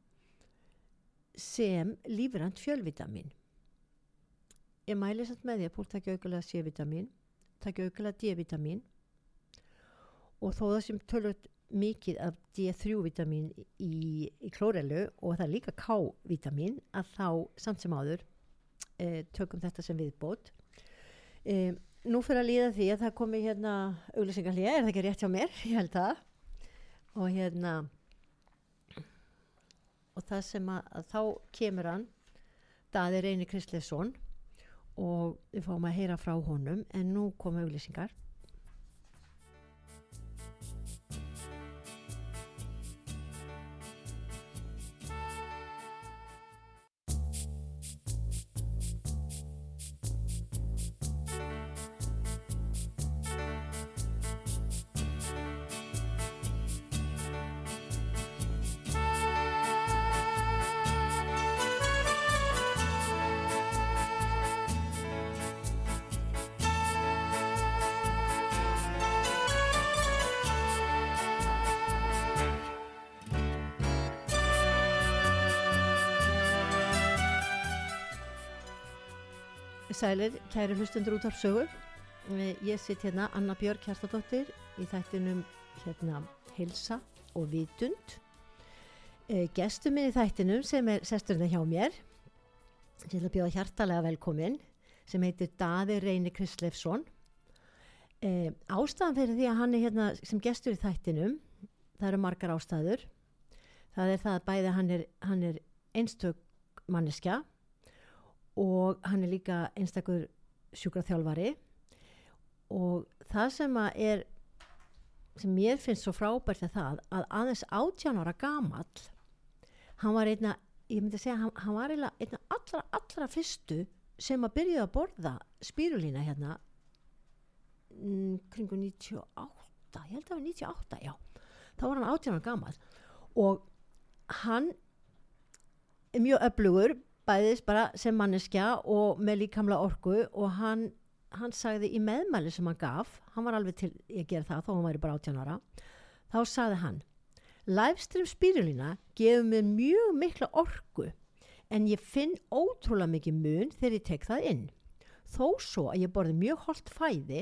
[1.37, 3.29] sem lífrand fjölvitamin.
[4.87, 7.07] Ég mæli samt með því að fólk takja aukulega C-vitamin
[7.63, 8.81] takja aukulega D-vitamin
[10.43, 13.49] og þó það sem tölvöld mikið af D3-vitamin
[13.83, 17.27] í, í klórelu og það er líka K-vitamin að þá
[17.59, 18.23] samt sem áður
[19.01, 20.53] eh, tökum þetta sem viðbót.
[21.43, 21.73] Eh,
[22.07, 23.73] nú fyrir að líða því að það komi hérna
[24.13, 25.59] auglýsingarlega, er það ekki rétt hjá mér?
[25.67, 26.23] Ég held það.
[27.17, 27.73] Og hérna
[30.17, 31.21] og það sem að, að þá
[31.59, 32.07] kemur hann
[32.95, 34.13] Daði Reyni Kristleifsson
[34.97, 38.13] og við fáum að heyra frá honum en nú koma auglýsingar
[80.17, 81.67] Sælir, kæri hlustundur út af sögu.
[82.65, 84.47] Ég sitt hérna Anna Björk Kjartadóttir
[84.81, 85.43] í þættinum
[85.83, 86.23] hérna
[86.55, 86.95] Hilsa
[87.35, 88.15] og Vitund.
[89.29, 91.93] E, gestur minn í þættinum sem er sesturinn hjá mér,
[93.13, 94.57] ég vil bjóða hjartalega velkomin,
[95.05, 97.05] sem heitir Daði Reyni Kristleifsson.
[98.17, 101.37] E, ástæðan fyrir því að hann er hérna sem gestur í þættinum,
[101.99, 103.05] það eru margar ástæður.
[103.93, 105.61] Það er það að bæði hann er, hann er
[105.93, 106.41] einstök
[106.87, 107.43] manneskja
[108.57, 110.25] og hann er líka einstakur
[110.77, 111.53] sjúkraþjálfari.
[112.73, 114.23] Og það sem að er
[115.41, 119.03] sem mér finnst svo frábært er það að aðeins átján ára gamall
[120.01, 120.55] hann var einna
[120.89, 123.83] ég myndi segja hann, hann var einna allra allra fyrstu
[124.17, 126.57] sem að byrja að borða spírulína hérna
[127.93, 131.13] mm, kringu 98 ég held að það var 98, já.
[131.77, 132.77] Þá var hann átján ára gamall
[133.37, 133.63] og
[134.43, 134.71] hann
[136.17, 136.95] mjög öflugur
[137.27, 140.87] bæðis bara sem manneskja og með líkamla orku og hann,
[141.35, 144.73] hann sagði í meðmæli sem hann gaf, hann var alveg til að gera það þó
[144.73, 145.59] hann væri bara 18 ára,
[146.31, 147.03] þá sagði hann
[147.67, 151.09] livestream spírulina gefur mér mjög mikla orku
[151.67, 154.61] en ég finn ótrúlega mikið mun þegar ég tek það inn.
[155.27, 157.41] Þó svo að ég borði mjög holdt fæði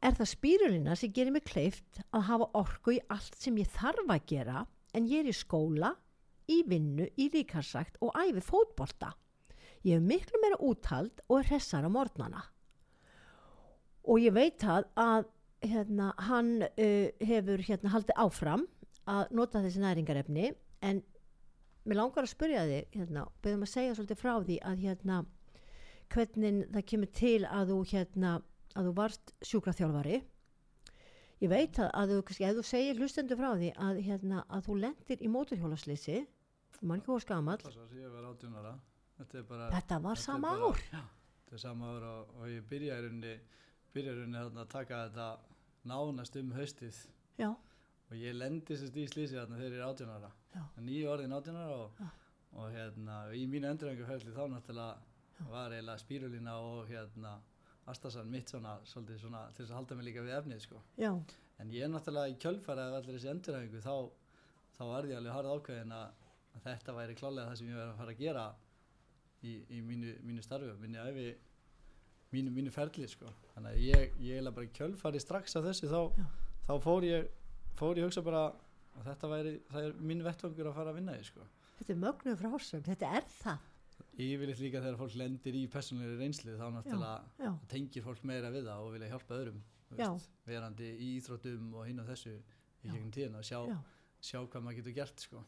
[0.00, 4.06] er það spírulina sem gerir mig kleift að hafa orku í allt sem ég þarf
[4.06, 4.62] að gera
[4.94, 5.96] en ég er í skóla
[6.50, 9.12] í vinnu, í líkarsagt og æfi fótbolta.
[9.86, 12.42] Ég hef miklu meira úthald og er hressar á mornana.
[14.04, 15.28] Og ég veit að, að
[15.64, 18.66] hérna, hann uh, hefur hérna, haldið áfram
[19.10, 20.50] að nota þessi næringarefni
[20.86, 21.02] en
[21.88, 25.20] mér langar að spyrja þig hérna, beðum að segja svolítið frá því að hérna,
[26.12, 28.34] hvernig það kemur til að þú, hérna,
[28.74, 30.20] að þú varst sjúkraþjálfari
[31.40, 34.66] ég veit að, að þú, kannski, ef þú segir hlustendur frá því að, hérna, að
[34.68, 36.18] þú lendir í móturhjólaslýsi
[36.80, 40.84] mann ekki hóa skamall þetta, bara, þetta var þetta sama bara, ár.
[40.92, 41.02] Já,
[41.44, 43.34] þetta er sama ár og, og ég byrja í rauninni
[43.94, 45.28] byrja í rauninni að taka þetta
[45.90, 47.02] nánast um haustið.
[47.40, 50.32] Já, og ég lendi sérst í slísi þarna þegar ég er 18 ára.
[50.54, 50.64] Já.
[50.82, 52.08] nýju orðin 18 ára og, Já.
[52.58, 57.38] og hérna í mínu endurhenguferðli þá náttúrulega var eiginlega spírulína og hérna
[57.90, 60.80] Astasan mitt svona, svolítið svona til þess að halda mig líka við efnið sko.
[61.00, 61.10] Já,
[61.58, 63.94] en ég er náttúrulega í kjölfæra af allir þessi endurhengu þá,
[64.76, 66.19] þá var ég alveg harð ákveðin að,
[66.60, 68.44] að þetta væri klálega það sem ég verið að fara að gera
[69.42, 71.26] í, í mínu, mínu starfi mínu æfi
[72.34, 75.90] mínu, mínu ferli sko þannig að ég, ég eiginlega bara í kjölfæri strax af þessu
[75.90, 76.26] þá, Já.
[76.68, 77.30] þá fór ég
[77.80, 78.44] fór ég hugsa bara
[79.00, 81.46] að þetta væri það er mín vettvangur að fara að vinna í sko
[81.80, 83.66] þetta er mögnu frásögn þetta er það
[84.20, 88.66] yfirleitt líka þegar fólk lendir í personlega reynslu þá náttúrulega já, tengir fólk meira við
[88.68, 89.60] það og vilja hjálpa öðrum
[89.98, 90.06] Já.
[90.12, 92.92] veist, verandi í íþróttum og hinn og þessu í Já.
[92.92, 93.78] gegnum tíðina og sjá, já,
[94.22, 95.40] sjá hvað maður getur gert sko.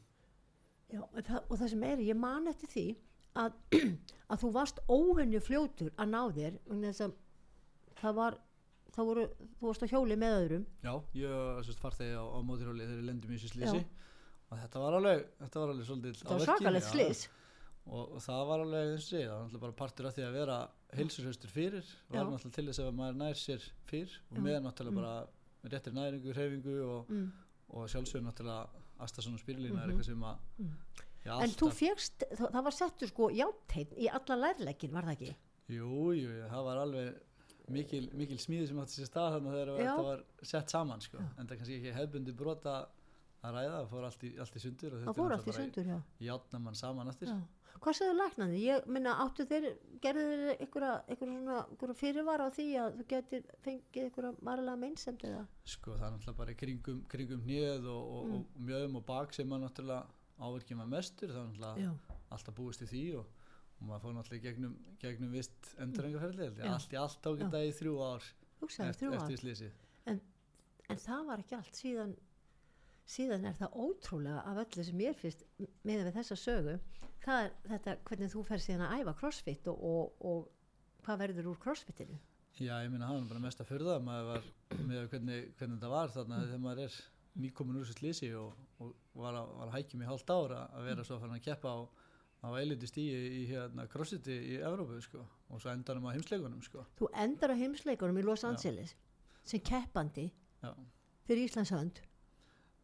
[0.93, 2.87] Já og, það, og það sem er, ég man eftir því
[3.43, 3.59] að,
[4.33, 6.59] að þú varst óhenni fljótur að ná þér
[6.93, 7.15] að
[8.03, 8.41] það var
[8.93, 9.27] það voru,
[9.59, 10.65] þú varst á hjóli með öðrum.
[10.85, 13.85] Já, ég farþegi á, á mótirhjóli þegar ég lendum í þessu slísi
[14.53, 17.23] og þetta var alveg, þetta var alveg svolítið það var svakalegt slís
[17.89, 20.27] og, og það var alveg eins og sé, það var náttúrulega bara partur af því
[20.27, 20.59] að vera
[20.99, 22.27] heilsurhustur fyrir var Já.
[22.29, 24.19] náttúrulega til þess að maður nær sér fyrr.
[24.31, 25.01] Og með náttúrulega Mm.
[25.01, 27.33] bara réttir næringu, hreyfingu og, mm.
[27.69, 29.91] og sjálfsögur náttúrulega Astason og Spirulína er Mhm.
[29.91, 30.71] eitthvað sem að Mm.
[31.27, 35.17] já, en þú fegst, það, það var settur sko játteinn í alla lærleikin, var það
[35.19, 35.35] ekki?
[35.69, 37.15] Jú, jú, það var alveg
[37.71, 39.97] mikil, mikil smíði sem átti sér stað þannig Já.
[39.97, 41.19] þetta var sett saman sko.
[41.39, 42.89] en það kannski ekki hefbundi brota
[43.43, 46.03] að ræða, það fór allt í, allt í sundur það fór allt í sundur, já,
[46.21, 47.41] játna mann saman eftir já.
[47.81, 48.59] Hvað sagðu læknandi?
[48.67, 49.67] ég minna, áttu þeir,
[50.05, 55.45] gerðu þeir einhverja, fyrirvara á því að þú getur fengið einhverja varlega meinsemd eða?
[55.65, 58.35] sko það er náttúrulega bara kringum, kringum hnið og, og, Mm.
[58.35, 60.07] og mjögum og bak sem maður náttúrulega
[60.43, 63.27] áverkið maður mestur það er náttúrulega já, alltaf búist í því og,
[63.81, 66.73] og maður fór náttúrulega gegnum, gegnum vist endurrengaferðli Já.
[66.75, 68.29] allt í allt ágæta í þrjú ár
[68.63, 69.73] hugsaðu eftir, eftir slísið
[70.13, 72.17] en það var ekki allt síðan
[73.09, 75.45] síðan er það ótrúlega af öllu sem ég finnst
[75.85, 76.77] með við þessa sögu
[77.23, 81.51] það er þetta hvernig þú fer síðan að æfa crossfit og, og, og hvað verður
[81.53, 82.19] úr crossfitinu
[82.61, 84.49] Já, ég minna það var bara mest að maður var
[84.85, 86.47] með hvernig, hvernig þetta var þarna Mm.
[86.47, 86.97] þegar maður er
[87.43, 90.85] nýkomin úr þessu slísi og, og var, að, var að hækjum í hálft ára að
[90.91, 91.79] vera svo að fara að keppa á,
[92.45, 96.85] á eilitu stíi í hérna crossfiti í Evrópu sko og svo endanum á heimsleikunum sko
[97.01, 98.51] þú endar á heimsleikunum í Los Já.
[98.53, 98.95] Angeles
[99.49, 100.29] sem keppandi
[100.63, 100.75] Já,
[101.25, 102.03] fyrir Íslands hönd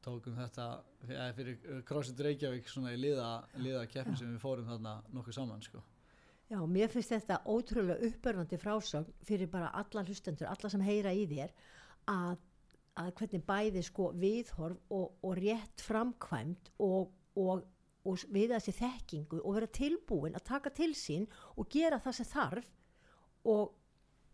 [0.08, 0.66] tókum þetta
[1.10, 3.30] ja, fyrir uh, CrossFit Reykjavík svona í liða,
[3.60, 4.22] liða keppni Já.
[4.22, 5.84] sem við fórum þarna nokkuð saman sko
[6.48, 11.26] Já, mér finnst þetta ótrúlega uppörfandi frásögn fyrir bara alla hlustendur, alla sem heyra í
[11.28, 11.52] þér
[12.08, 12.38] að,
[13.02, 17.66] að hvernig bæði sko viðhorf og, og rétt framkvæmt og, og,
[18.08, 22.30] og við þessi þekkingu og vera tilbúin að taka til sín og gera það sem
[22.32, 22.72] þarf
[23.52, 23.77] og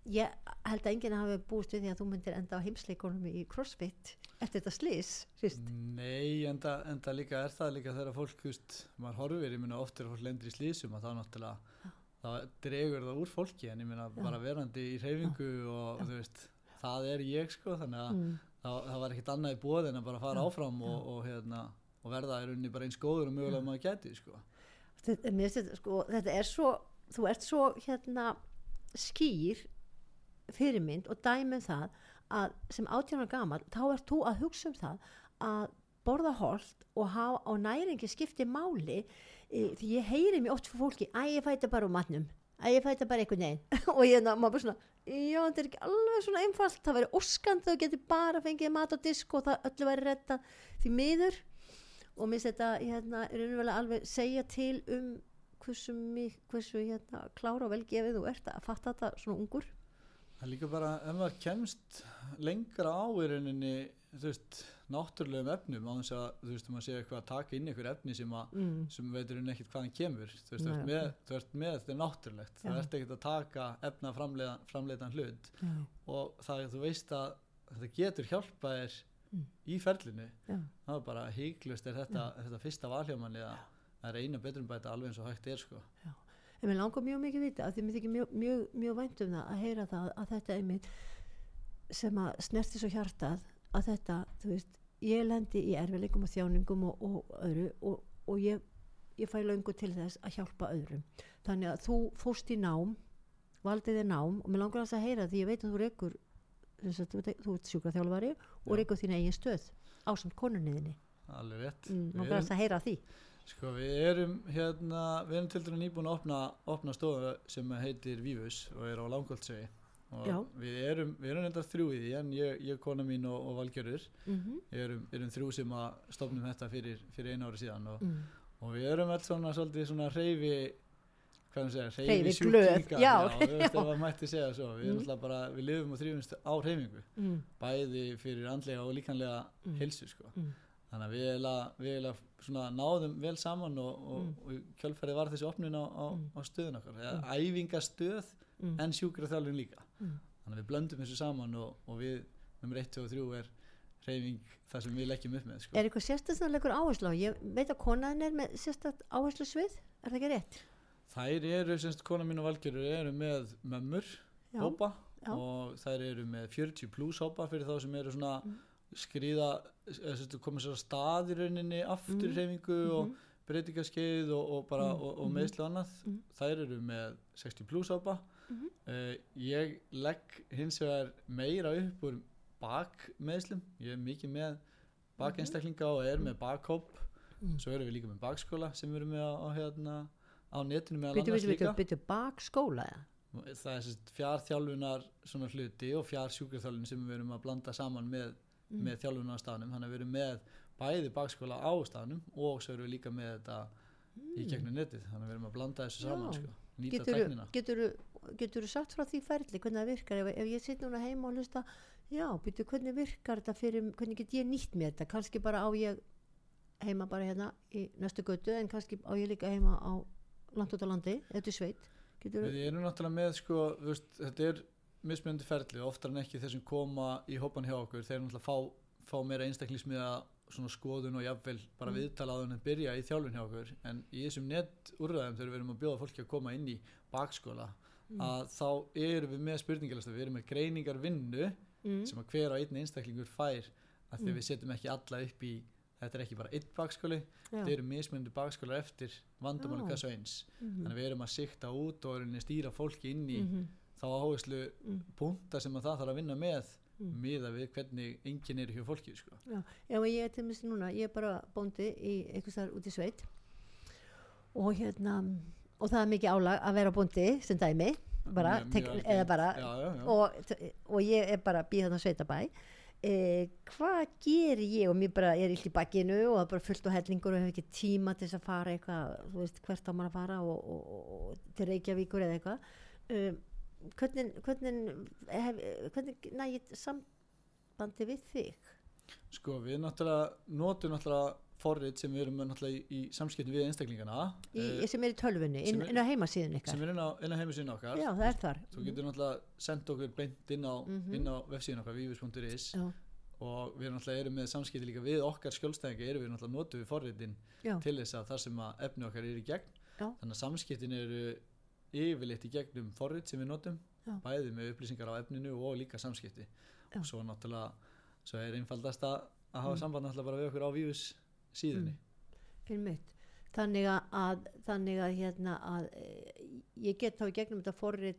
[0.06, 0.28] ég
[0.68, 4.14] held að enginn hafi búist við því að þú myndir enda á heimsleikunum í CrossFit
[4.44, 5.60] eftir þetta slís, fyrst.
[5.96, 10.00] Nei, enda, enda líka er það líka þegar fólk, veist, maður horfir, ég minna oft
[10.02, 11.92] er fólk lendur í slísum að það náttúrulega,
[12.24, 14.16] það dregur það úr fólki en ég minna Já.
[14.22, 16.42] bara verandi í reyfingu og þú veist,
[16.82, 18.34] það er ég sko, þannig að Mm.
[18.64, 21.18] það, það var ekkit annað í bóð en að bara fara Já, áfram og, og,
[21.26, 21.62] hérna,
[22.04, 24.38] og verða í rauninni bara eins góður og mögulega maður geti sko.
[25.04, 26.70] þetta, þetta, sko, þetta er svo
[27.12, 28.34] þú ert svo hérna
[28.94, 29.64] skýr
[30.52, 31.88] fyrirmynd og dæmi um það
[32.34, 35.10] að sem átjánar gamal þá ert þú að hugsa um það
[35.44, 35.66] að
[36.04, 39.02] borða holt og hafa á næringi skipti máli
[39.50, 42.26] e, því ég heyri mér oft fyrir fólki að ég fæta bara úr matnum.
[42.64, 43.62] Að ég fæta bara einhvern veginn.
[43.96, 46.78] Og ég er bara svona já þetta er ekki alveg svona einfalt.
[46.84, 50.38] Það væri óskand þú getur bara fengið mat á disk og það öllu væri retta
[50.84, 51.40] því miður
[52.14, 55.08] og mér þetta hérna, er raunverulega alveg segja til um
[55.64, 59.66] hversu, mik- hversu hérna, klára og velgefið þú ert að fatta þetta svona ungur
[60.44, 62.00] Það er líka bara, ef maður kemst
[62.44, 63.70] lengra á í rauninni,
[64.12, 64.58] þú veist,
[64.92, 68.16] náttúrulegum efnum á þess að, þú veist, maður sé eitthvað að taka inn einhver efni
[68.18, 68.82] sem, að, mm.
[68.92, 71.72] sem veitur hún ekkert hvaðan kemur, þú veist, þú Nei, ert með, þú ert með
[71.78, 72.76] þetta er náttúrulegt, þú Já.
[72.82, 75.50] ert ekkert að taka efna framleiðan, framleiðan hlut.
[75.64, 75.72] Já,
[76.18, 77.34] og það, þú veist að
[77.72, 79.02] þetta getur hjálpað þér
[79.34, 79.46] Mm.
[79.66, 83.56] í ferlinu, já, það er bara híklust er þetta, þetta fyrsta valhjámanni að
[84.04, 85.80] það eina betrumbæta alveg eins og hægt er sko.
[86.64, 89.34] En mér langar mjög mikið vita af því mér þykir mjög, mjög, mjög vænt um
[89.34, 90.88] það að heyra það að þetta einmitt
[91.94, 96.86] sem að snerti svo hjartað að þetta, þú veist, ég lendi í erfileikum og þjáningum
[96.88, 98.62] og, og öðru og, og ég,
[99.20, 101.02] ég fæ löngu til þess að hjálpa öðrum.
[101.44, 102.94] Þannig að þú fóst í nám
[103.64, 106.16] valdið þér nám og mér langar að heyra því ég veit að þú reykur
[106.84, 108.76] þú ert sjúkraþjálfari og Já.
[108.80, 109.68] reykur þína eigin stöð
[110.04, 110.96] ásamt konunniðinni
[111.32, 111.88] alveg rétt.
[111.88, 112.96] Mm, Við langar að heyra af því
[113.44, 118.22] Sko við erum hérna, við erum til dæmis nýbúin að opna, opna stofu sem heitir
[118.24, 119.66] Vívus og er á Langholtsvegi
[120.14, 120.36] og Já.
[120.60, 123.58] við erum, við erum enda þrjú í því en ég, ég kona mín og, og
[123.58, 124.60] Valgjörður mm -hmm.
[124.84, 128.22] erum, erum þrjú sem að stofnum þetta fyrir, fyrir einu ári síðan og, mm.
[128.60, 130.72] og við erum alls svona svolítið svona reyfi
[131.54, 135.20] Hreyfiglöð, sjúklingar, já, mætti segja svo við, Mm.
[135.20, 137.42] bara, við lifum og þrjumst á hreyfingu Mm.
[137.60, 139.76] bæði fyrir andlega og líkanlega Mm.
[139.78, 140.52] heilsu sko Mm.
[140.94, 144.34] Þannig að við eiginlega, við eiginlega svona náðum vel saman og, og, Mm.
[144.44, 146.30] og kjölfærið var þessi opnun á, á, Mm.
[146.36, 148.24] á stöðun okkar eða æfingastöð
[148.62, 148.76] Mm.
[148.80, 150.20] en sjúkraþjálfun líka Mm.
[150.44, 152.24] þannig að við blöndum þessu saman og, og við
[152.62, 153.48] nummer 1, 2 og 3 er
[154.06, 154.40] hreyfing
[154.70, 155.76] það sem við leggjum upp með sko.
[155.76, 157.12] Er eitthvað sérstaklega áherslu á?
[157.16, 159.74] Ég veit að konaðin er með sérstaklega áherslu svið,
[160.04, 160.62] er það ekki rétt?
[161.14, 164.04] þær eru, semst kona mín og valgjörur eru með mömmur
[164.54, 164.92] hópa
[165.28, 168.42] og þær eru með 40 pluss hópa fyrir þá sem eru svona
[168.94, 170.14] Mm.
[170.16, 172.34] semst komið sér að stað í rauninni aftur Mm.
[172.34, 173.16] hreyfingu og Mhm.
[173.46, 175.34] breytingaskeið og, og bara Mm, og, og mhm.
[175.38, 176.18] meðslu annað Mhm.
[176.38, 178.18] þær eru með 60 plus ápa
[178.86, 182.20] uh, ég legg hins vegar meira upp úr
[182.60, 184.58] bakmeðslum ég er mikið með
[185.18, 187.00] bakeinstaklinga og er með bakhóp
[187.42, 187.58] Mm.
[187.60, 190.08] svo erum við líka með bakskóla sem við erum með á, á, hérna,
[190.54, 193.04] á netinu meðal Byttu, annars byttu, líka byttu bakskóla eða?
[193.58, 198.32] það er fjárþjálfunar svona hluti og fjársjúkraþjálfun sem við erum að blanda saman með,
[198.70, 198.82] Mm.
[198.88, 199.72] með þjálfunar á staðnum.
[199.74, 200.38] Þannig að við erum með
[200.80, 203.58] bæði bakskóla á staðnum og svo erum við líka með þetta
[204.38, 205.02] í gegnum netið.
[205.10, 206.32] Þannig að við erum að blanda þessu saman Mm.
[206.32, 206.40] Já.
[206.40, 207.82] sko, nýta Getur, teknina getur,
[208.40, 210.16] getur sagt frá því ferli hvernig það virkar?
[210.24, 211.64] Ef, ef ég sitt núna heima og hlusta
[212.10, 215.06] já, byrju, hvernig virkar þetta fyrir hvernig get ég nýtt mér þetta?
[215.06, 216.00] Kannski bara á ég
[216.82, 220.02] heima bara hérna í næstu götu en kannski á ég líka heima á
[220.56, 221.76] langt út á landi, þetta er sveit.
[222.20, 224.64] Getur, við erum náttúrulega með sko, þú veist, þetta er
[225.04, 228.56] mismunandi ferli oftar en ekki þeir sem koma í hópan hjá okkur þeir náttúrulega fá,
[229.10, 230.24] fá meira einstaklingsmiða
[230.54, 231.96] svona skoðun og jafnvel bara Mm.
[231.98, 233.72] viðtala á þennan byrja í þjálfun hjá okkur.
[233.84, 236.78] En í þessum netúrræðum þegar við erum að bjóða fólki að koma inn í
[237.12, 237.68] bakskóla
[238.10, 238.20] Mm.
[238.20, 241.52] að þá erum við með spurningalista við erum með greiningar vinnu
[241.84, 243.64] mm, sem að hver á einn einstaklingur fær
[244.12, 244.34] að því Mm.
[244.36, 245.62] við setjum ekki alla upp í
[246.00, 250.44] þetta er ekki bara einn bakskóli þetta eru mismunandi bakskólar eftir vandamáli hvers og eins.
[250.60, 253.66] Mhm, þannig við erum að sikta út og erum að stýra fólki inn í mhm,
[254.04, 257.12] þá áherslu mm, punta sem að það þarf að vinna með mm.
[257.24, 259.38] miða við hvernig enginn er hjá fólki sko.
[259.50, 259.60] Já,
[259.98, 262.94] og ég er til dæmis núna, ég er bara bóndi í einhvers þar út í
[262.94, 263.24] sveit
[264.54, 265.20] og hérna
[265.80, 267.90] og það er mikið álag að vera bóndi sem dæmi,
[268.24, 269.10] bara, Mjög- tek, mjög algengt.
[269.14, 270.04] eða bara já, já, já.
[270.14, 272.38] og, og ég er bara býð þarna sveitabæ
[273.04, 276.66] eh, hvað ger ég og mér bara er illt í bakkinu og það er bara
[276.68, 279.90] fullt á hellingur og hef ekki tíma til þess að fara eitthvað, þú veist, hvert
[279.90, 282.70] á maður að fara og, og, og, og til Reykjavíkur eða eitthvað
[283.18, 283.42] um,
[283.98, 284.74] hvernig hvernig,
[285.28, 285.56] hef,
[285.94, 288.54] hvernig nægit sambandi við þig?
[289.34, 294.24] Sko við náttúrulega notum náttúrulega forrið sem við erum náttúrulega í, í samskiptum við einstaklingana.
[294.54, 296.70] Í, eh, sem er í tölvunni, inn, er- inn á heimasíðun ykkar.
[296.74, 297.96] sem er inn á, inn á heimisíðun okkar.
[298.00, 298.60] Já, það er þar.
[298.74, 301.14] Þú getur náttúrulega sendt okkur beint inn á, Mhm.
[301.14, 302.92] inn á vefsíðun okkar vívis.is já,
[303.40, 306.86] og við náttúrulega erum með samskipti líka við okkar skjólstæðinga erum við náttúrulega notum við
[306.86, 309.72] forritin já, til þess að það sem að efni okkar er í gegn.
[310.00, 310.10] Já.
[310.20, 311.36] þannig að samskiptin eru
[311.94, 314.14] yfirleitt í gegnum forrit sem við notum Já.
[314.24, 316.98] bæði með upplýsingar á efninu og líka samskipti Já.
[317.00, 317.72] og svo náttúrulega
[318.24, 319.82] svo er einfaldast að, að hafa Mm.
[319.82, 321.02] samband náttúrulega bara við okkur á víus
[321.54, 321.96] síðunni
[322.70, 323.10] einmitt
[323.54, 326.08] þannig að, að þannig að hérna að e,
[326.88, 328.16] ég get þá í gegnum þetta forrið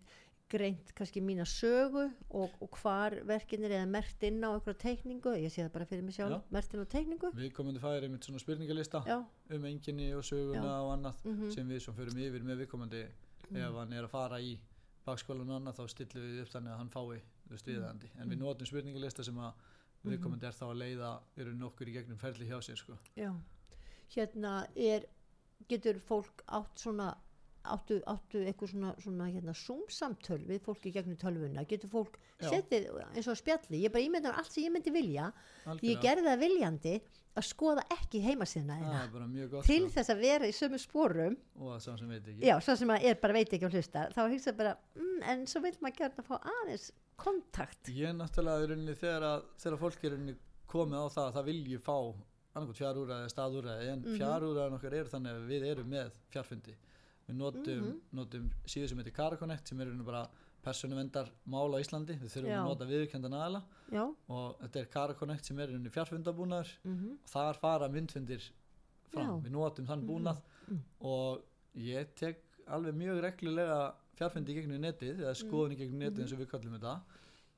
[0.53, 5.33] greint kannski mína sögu og, og hvar verkin er eða mert inn á einhverja teikningu,
[5.41, 6.51] ég sé það bara fyrir mig sjálf Já.
[6.53, 9.17] mert inn á teikningu við komum færi einmitt svona spurningalista já,
[9.57, 10.81] um enginni og söguna Já.
[10.85, 13.01] og annað mm sem við svo förum yfir með viðkomandi
[13.51, 14.57] ef hann er að fara í
[15.05, 18.37] bakskólan og annað þá stillum við upp þannig að hann fái veist viðandi en við
[18.37, 18.45] Mm.
[18.45, 19.53] notum spurningalista sem að
[20.05, 22.97] viðkomandi er þá að leiða eru nokkur í gegnum ferli hjá sér sko.
[23.15, 23.31] já
[24.15, 25.05] hérna er
[25.69, 27.15] getur fólk átt svona
[27.73, 31.65] áttu, áttu eitthvað svona, svona hérna, zoom-samtöl við fólki gegnum tölvuna?
[31.67, 32.49] Getur fólk Já.
[32.51, 33.81] setið eins og spjalli?
[33.85, 35.31] Ég bara ímyndan allt sem ég myndi vilja.
[35.65, 36.01] Ég Algjörlega.
[36.01, 36.95] gerði það viljandi
[37.35, 38.21] að skoða ekki
[39.35, 39.93] það er gott til sko.
[39.99, 41.37] þess að vera í sömu sporum.
[41.59, 42.45] Og það sem veit ekki.
[42.47, 45.73] Já, sem er bara veit ekki að hlusta þá hugsa bara, mm, en svo vil
[45.81, 47.89] maður gera að fá aðeins kontakt.
[47.91, 50.35] Ég er náttúrulega í rauninni þegar, að, þegar fólk er rauninni
[50.67, 51.97] komið á það að það vilji fá
[52.55, 54.17] annarkot fjárúræði eða staðúræði en Mhm.
[54.17, 56.75] fjárúræðin okkar eru þannig að við erum með fjárfundi
[57.27, 57.99] við notum, Mhm.
[58.13, 60.27] notum síðu sem heitir Caraconnect sem er rauninni bara
[60.63, 62.59] persónuvendar mál á Íslandi við þurfum Já.
[62.61, 63.63] að nota viðurkendan aðala
[64.29, 68.41] og þetta er Caraconnect sem er rauninni fjárfundabúnaður mm og þar fara myndfundir
[69.11, 69.49] fram, Já.
[69.49, 70.07] við notum þann Mhm.
[70.09, 70.79] búnað Mm.
[71.01, 71.41] og
[71.77, 76.21] ég tek alveg mjög reglulega fjárfundi í gegnum netið eða skoðun í gegnum netið Mhm.
[76.21, 77.01] eins og við kallum þetta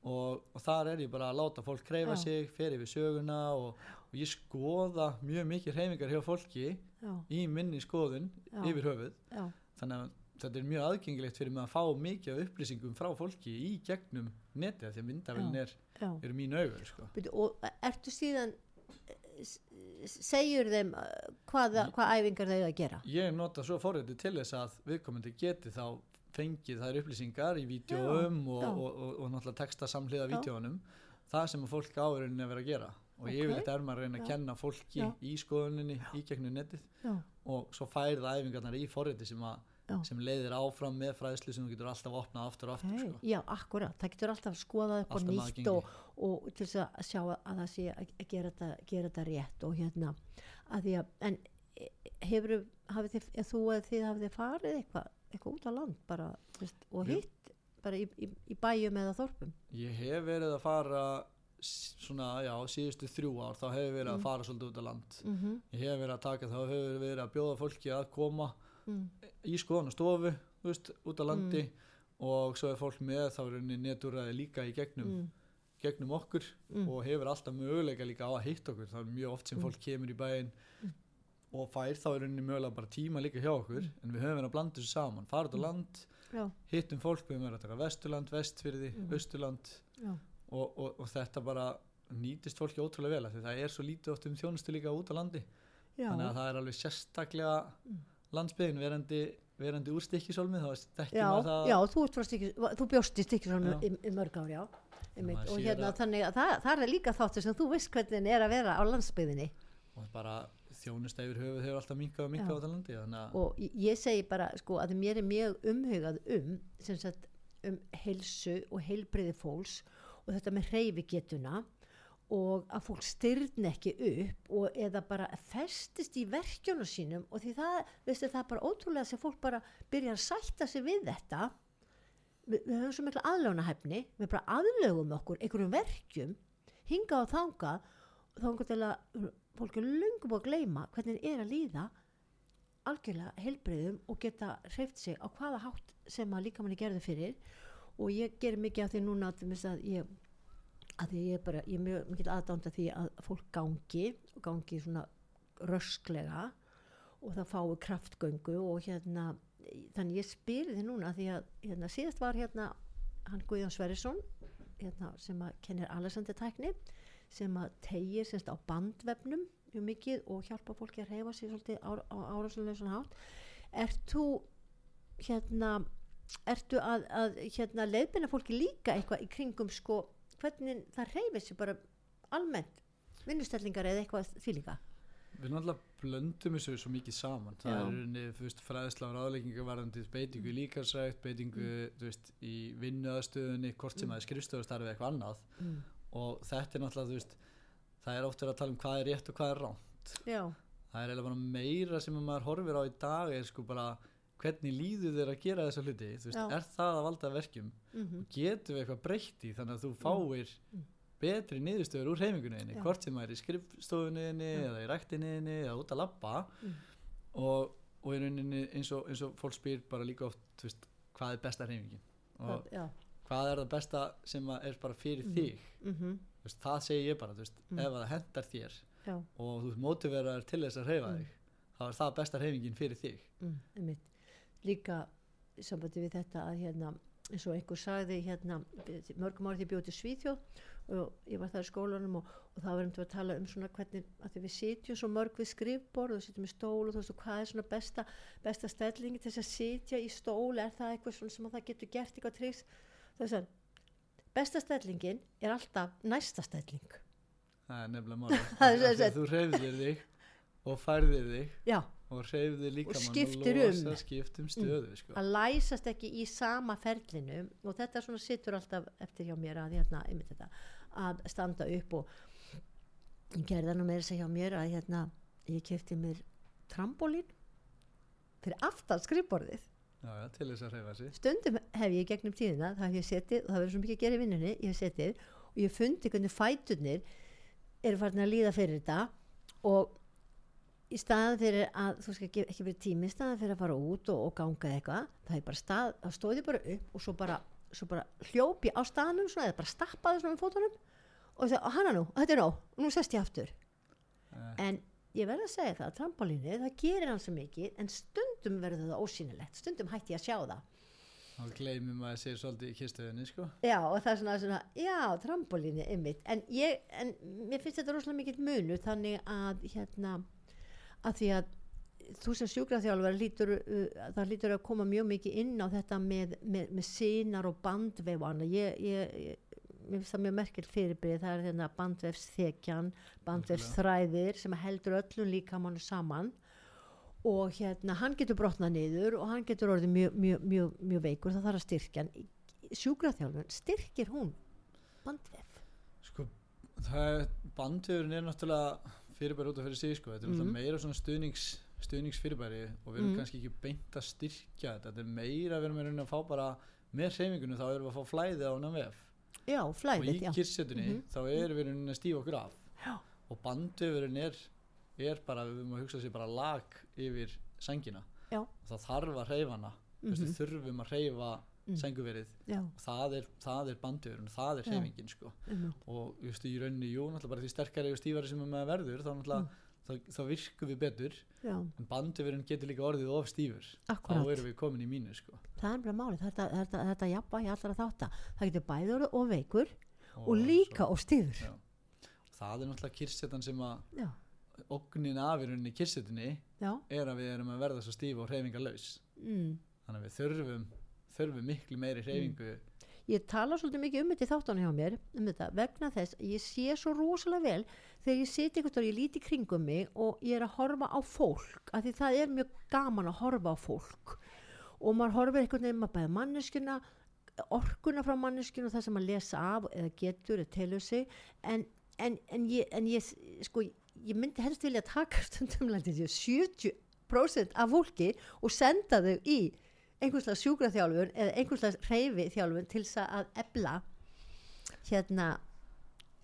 [0.04, 3.74] og, og þar er ég bara að láta fólk kreyfa sig, fer yfir söguna og,
[4.08, 8.62] og ég skoða mjög mikið hreyfingar hjá fólki já, í minni skoðun Já.
[8.70, 9.12] yfir höfuð.
[9.32, 9.44] Já,
[9.80, 13.72] þannig að þetta er mjög aðgengilegt fyrir mig að fá mikið upplýsingum frá fólki í
[13.84, 15.74] gegnum netið af því að myndavélin er,
[16.08, 17.08] er mín augur sko.
[17.32, 18.54] Og ertu síðan
[19.10, 19.56] eh,
[20.08, 23.00] segjur þeim eh, hvaða, hvað æfingar þau að gera?
[23.10, 25.84] Ég nota svo forriti til þess að viðkomandi geti þá
[26.38, 30.32] fengið þær upplýsingar í vídjóum og, og, og, og náttúrulega texta samhliða Já.
[30.36, 30.80] vídjónum
[31.32, 33.32] það sem að fólk áurinn er að vera að gera og Ok.
[33.34, 35.08] ég vil þetta er maður að reyna að kenna fólki Já.
[35.22, 36.84] í skoðuninni í gegnum netið.
[37.02, 37.16] Já,
[37.48, 39.60] og svo færi það æfingarnar í forriti sem, að,
[40.04, 43.20] sem leiðir áfram með fræðslu sem þú getur alltaf opnað aftur og aftur hey, sko.
[43.22, 47.20] já, akkurat það getur alltaf upp á Alltaf nýtt og, og til þess að sjá
[47.24, 50.14] að það sé að að gera þetta, gera þetta rétt og hérna
[50.68, 51.38] að því að en
[52.28, 52.54] hefur
[53.08, 57.10] þið, þú eða þið hafið þið farið eitthvað eitthvað út á land bara veist, og
[57.10, 57.52] hitt
[57.84, 59.52] bara í, í, í bæjum eða þorpum?
[59.78, 61.02] Ég hef verið að fara
[61.60, 64.22] svona, já, síðustu þrjú ár þá hefur verið að Mm.
[64.22, 67.32] fara svolítið út á land mm ég hef verið að taka þá hefur verið að
[67.34, 68.52] bjóða fólki að koma
[68.86, 69.08] mm,
[69.44, 70.30] í skoðan og stofu
[70.62, 71.70] þú veist, út á landi
[72.20, 75.28] og svo er fólk með þá er henni netúræði líka í gegnum, mm,
[75.82, 76.42] gegnum okkur
[76.74, 79.58] mm, og hefur alltaf möguleika líka á að hitta okkur það er mjög oft sem
[79.58, 79.64] Mm.
[79.64, 80.50] fólk kemur í bæinn
[80.82, 80.92] Mm.
[81.52, 83.90] og fær þá er henni mögulega bara tíma líka hjá okkur Mm.
[84.04, 85.62] en við höfum verið að blanda þessu saman, fara út á Mm.
[85.62, 89.08] land já, hittum fólk, við höfum verið að taka vesturland, vestfyrði, Mm.
[90.50, 91.66] Og, og, og þetta bara
[92.18, 95.42] nýtist fólki ótrúlega vel það er svo lítið oft um þjónustu líka út á landi.
[95.98, 97.54] Já, þannig að það er alveg sérstaklega
[98.38, 99.20] landsbyðin verandi,
[99.58, 100.68] verandi úr stikkisólmi þá
[101.12, 101.68] já, maður það.
[101.68, 102.04] já, þú,
[102.78, 103.78] þú bjóst í stykkisólmi Já.
[103.88, 104.60] í, í mörg ár, já.
[105.18, 108.44] Og hérna að- þannig að það, það er líka þáttur sem þú veist hvernig er
[108.46, 109.48] að vera á landsbyðinni
[109.98, 110.34] og bara
[110.78, 113.98] þjónusta yfir höfuð hefur alltaf minkað og minkað á landi þannig að og ég- ég
[113.98, 117.26] segi bara sko að mér er mjög umhugað um sem sagt
[117.66, 119.97] um heilsu og heilbriði fólks og
[120.36, 121.62] þetta með hreyfigetuna
[122.34, 127.54] og að fólk styrn ekki upp og eða bara festist í verkjónu sínum og því
[127.56, 131.48] það, veistu, það er bara ótrúlega sem fólk bara byrja að sætta sig við þetta.
[132.48, 136.36] Við, við höfum svo mikla aðlögunahefni við bara aðlögum okkur einhverjum verkjum
[136.88, 137.72] hinga og þanga
[138.38, 139.24] þanga til að
[139.58, 139.88] fólk er
[140.22, 141.86] búið að gleyma hvernig er að líða
[142.88, 147.34] algjörlega heilbreyðum og geta hreift sig á hvaða hátt sem að líka manni gerði fyrir
[147.98, 150.16] og ég gerir mikið af því núna að ég
[150.98, 154.80] að ég er bara, ég er mjög mikið aðdánda því að fólk gangi og gangi
[154.82, 155.04] svona
[155.70, 156.48] rösklega
[157.22, 159.28] og það fái kraftgöngu og hérna
[159.94, 162.70] þannig ég spyrir því núna því að hérna, síðast var hérna
[163.28, 164.18] hann Guðjón Sverrisson
[164.80, 166.72] hérna, sem að kennir Alexander tækni
[167.34, 169.44] sem að tegir semst á bandvefnum
[169.74, 173.16] mjög mikið og hjálpa fólki að reyfa sig svolítið á, árásunlega hátt.
[173.72, 174.24] Ert þú
[175.20, 175.72] hérna
[176.46, 180.02] ertu að, að hérna leiðbina fólki líka eitthvað í kringum sko
[180.42, 181.74] hvernig það reyfir sig bara
[182.36, 182.82] almennt
[183.26, 184.76] vinnustellingar eða eitthvað því líka?
[185.38, 187.56] Við náttúrulega blöndum þessu svo mikið saman.
[187.62, 188.22] Það Já.
[188.22, 191.66] er fræðisla og ráðleggingu varðandi beitingu í líkarsrækt beitingu,
[191.98, 194.12] þú veist, í vinnuðastöðunni hvort sem Mm.
[194.14, 195.36] það er skrifstofustarfi eitthvað annað.
[195.60, 195.76] Mm.
[196.18, 197.36] og þetta er náttúrulega, veist
[198.04, 200.42] það er oft verið að tala um hvað er rétt og hvað er ránt já,
[200.92, 203.84] það er eiginlega bara meira sem maður horfir á í dag er sko bara
[204.38, 208.76] hvernig líður þér að gera þessa hluti veist, er það að valda verkjum mm getum
[208.76, 210.84] við eitthvað breytt í þannig að þú fáir Mm.
[211.20, 212.82] betri niðurstöður úr heimingunniðinni Já.
[212.84, 214.60] hvort sem það er í skrifstofunniðinni Já.
[214.68, 216.74] eða í ræktinniðinni eða út að labba Mm.
[217.34, 217.74] og,
[218.04, 220.86] og eins og, eins og fólk spyr bara líka oft veist,
[221.18, 222.00] hvað er besta heimingin
[222.38, 222.90] og það,
[223.28, 225.34] hvað er það besta sem er bara fyrir Mm.
[225.34, 227.78] þig mm Þú veist, það segi ég bara Mm.
[227.80, 228.72] ef það hendar þér
[229.06, 231.18] já, og þú mótiveraður til þess að hreyfa Mm.
[231.18, 231.28] þig
[231.78, 234.07] þá er það besta hreyfingin fyrir þig mm, einmitt.
[234.66, 235.02] Líka
[235.60, 236.94] sambandi við þetta að hérna
[237.28, 238.60] eins og einhver sagði hérna
[239.20, 240.62] mörgum árið ég bjóð til Svíþjóð
[240.96, 243.48] og ég var þar í skólanum og, og það var um til að tala um
[243.50, 247.02] svona hvernig að við sitjum svo mörg við skrifborð og sitjum í stól og þú
[247.02, 248.04] veist og hvað er svona besta,
[248.46, 250.56] besta stellingi til þess að sitja í stól?
[250.62, 252.64] Er það eitthvað svona sem að það getur gert eitthvað tryggs
[253.18, 253.52] þess að
[254.38, 256.96] besta stellingin er alltaf næsta stelling.
[257.68, 260.04] Það er nefnilega Það sagt- þú hreyfðir þig
[260.68, 261.52] og færðir þig.
[261.68, 263.96] Já, og hreyfðir líka skiptir um.
[264.00, 265.14] skiptum stöðu sko.
[265.20, 269.76] að læsast ekki í sama ferlinu og þetta svona sittur alltaf eftir hjá mér að
[269.76, 270.48] hérna, þetta,
[271.04, 272.14] að standa upp og
[273.36, 275.02] ég gerði það nú meira að hjá mér að hérna,
[275.52, 276.22] ég kefti mér
[276.72, 277.28] trampolín
[278.44, 282.72] fyrir aftan skrifborðið já, já, til þess að hreyfa sig stundum hef ég gegnum tíðina
[282.78, 284.80] það hef ég setið og það verður svo mikið að gera í vinnunni ég hef
[284.80, 287.16] setið og ég hef fundið hvernig fæturnir
[287.84, 289.00] eru farin að líða fyrir þetta
[289.68, 289.97] og
[290.88, 294.10] í staðan fyrir að þú skal ekki, verið tími í staðan fyrir að fara út
[294.14, 297.38] og, og ganga eitthvað það er bara stað, það stóði bara upp og svo bara,
[297.72, 300.76] svo bara hljópi á staðnum svona, eða bara stappaði svona með fótunum
[301.38, 303.52] og það, hana nú, þetta er nóg, nú sest ég aftur
[304.36, 304.80] Eh, en
[305.16, 308.90] ég verð að segja það að trampolínu, það gerir hann svo mikið en stundum verður
[308.90, 310.66] það ósýnilegt stundum hætti ég að sjá það
[311.38, 313.44] þá gleymum maður sér svolítið í kistöðinni sko.
[313.62, 316.18] Já, og það er svona, svona já, trampolíni, einmitt.
[316.26, 317.12] En ég, en
[317.46, 320.16] mér finnst þetta rosalega mikill munur þannig að, hérna,
[321.06, 321.54] að því að
[322.22, 326.34] þú sem sjúkraþjálfur lítur, uh, það lítur að koma mjög mikið inn á þetta með,
[326.42, 328.54] með, með sínar og bandvef og annað.
[328.56, 332.90] Ég, ég, ég, mér finnst það mjög merkilt fyrirbyrði, það er hérna bandvefsþekjan,
[333.28, 336.32] bandvefsþræðir sem heldur öllum líkamannu saman.
[337.26, 341.34] Og hérna hann getur brotnað niður og hann getur orðið mjög, mjög, mjög, mjög veikur.
[341.34, 342.28] Það þarf að styrkja hann.
[342.78, 344.30] Sjúkraþjálfun, styrkir hún
[345.04, 345.60] bandvef?
[346.04, 346.28] Sko,
[346.88, 347.24] það
[347.56, 350.10] bandhefurinn er náttúrulega fyrirbæri út af fyrir sig sko.
[350.10, 350.52] þetta er náttúrulega Mhm.
[350.52, 353.16] meira svona stuðnings stuðningsfyrirbæri og við erum Mhm.
[353.18, 356.56] kannski ekki beint að styrkja þetta þetta er meira við erum að að fá bara
[356.94, 358.94] með hreyfingunum þá erum við að fá flæði á annan vef
[359.46, 361.02] já, og í flæðið, kyrsetunni Mhm.
[361.12, 362.52] þá erum við að stífa okkur af
[362.86, 362.98] Já.
[363.30, 364.34] og bandvefurinn er,
[364.98, 366.62] er bara, við höfum að hugsa sér bara lag
[366.96, 367.30] yfir
[368.40, 370.34] og það þarf að hreyfa hana mm Mhm.
[370.34, 371.76] þurfum að hreyfa Mm.
[371.82, 372.26] senguverið
[372.58, 374.70] og það er, það er bandvefurinn, það er Já.
[374.72, 375.32] hreyfingin sko.
[375.52, 379.02] um, og veist, í rauninni, jú, náttúrulega bara því sterkari og stífari sem maður verður
[379.04, 379.56] þá náttúrulega Mm.
[379.88, 381.14] þá, þá virkum við betur
[381.44, 384.32] já, en bandvefurinn getur líka orðið of stífur þá akkurat.
[384.32, 385.32] erum við komin í mínu sko.
[385.60, 388.02] Það er bara málið, þetta, þetta, þetta jafnvægi allra þátt
[388.38, 389.68] það getur orðið og veikur
[390.16, 391.40] og, Og líka svo- og stífur.
[391.40, 391.52] Já.
[392.38, 394.08] það er náttúrulega kyrsetan sem að Já,
[394.70, 398.28] ógnin af í rauninni kyrsetunni já, er að við erum að verða svo stíf og
[398.28, 399.56] hreyfingarlaus mm.
[399.86, 400.66] þannig að við þurfum
[401.18, 402.56] þurfum miklu meiri hreyfingu.
[403.08, 406.32] Ég tala svolítið mikið um þetta í þáttunum hjá mér um þetta, vegna þess að
[406.34, 407.62] ég sé svo rosalega vel
[408.04, 410.98] þegar ég siti einhvern veginn, ég líti kringum mig og ég er að horfa á
[411.00, 414.14] fólk af því það er mjög gaman að horfa á fólk.
[414.84, 416.78] Og maður horfir einhvern veginn maður bæði manneskjuna
[417.54, 421.08] orkuna frá manneskjuna og það sem maður lesa af eða getur eða telur sig.
[421.42, 421.64] En,
[421.96, 423.08] en, en, ég, en ég
[423.46, 428.12] sko ég myndi helst vilja taka stundum landið 70% af fólki
[428.42, 429.40] og senda þau í
[429.98, 433.74] einhverslega sjúkraþjálfun eða einhverslega reyfi þjálfun til þess að ebla
[434.88, 435.28] hérna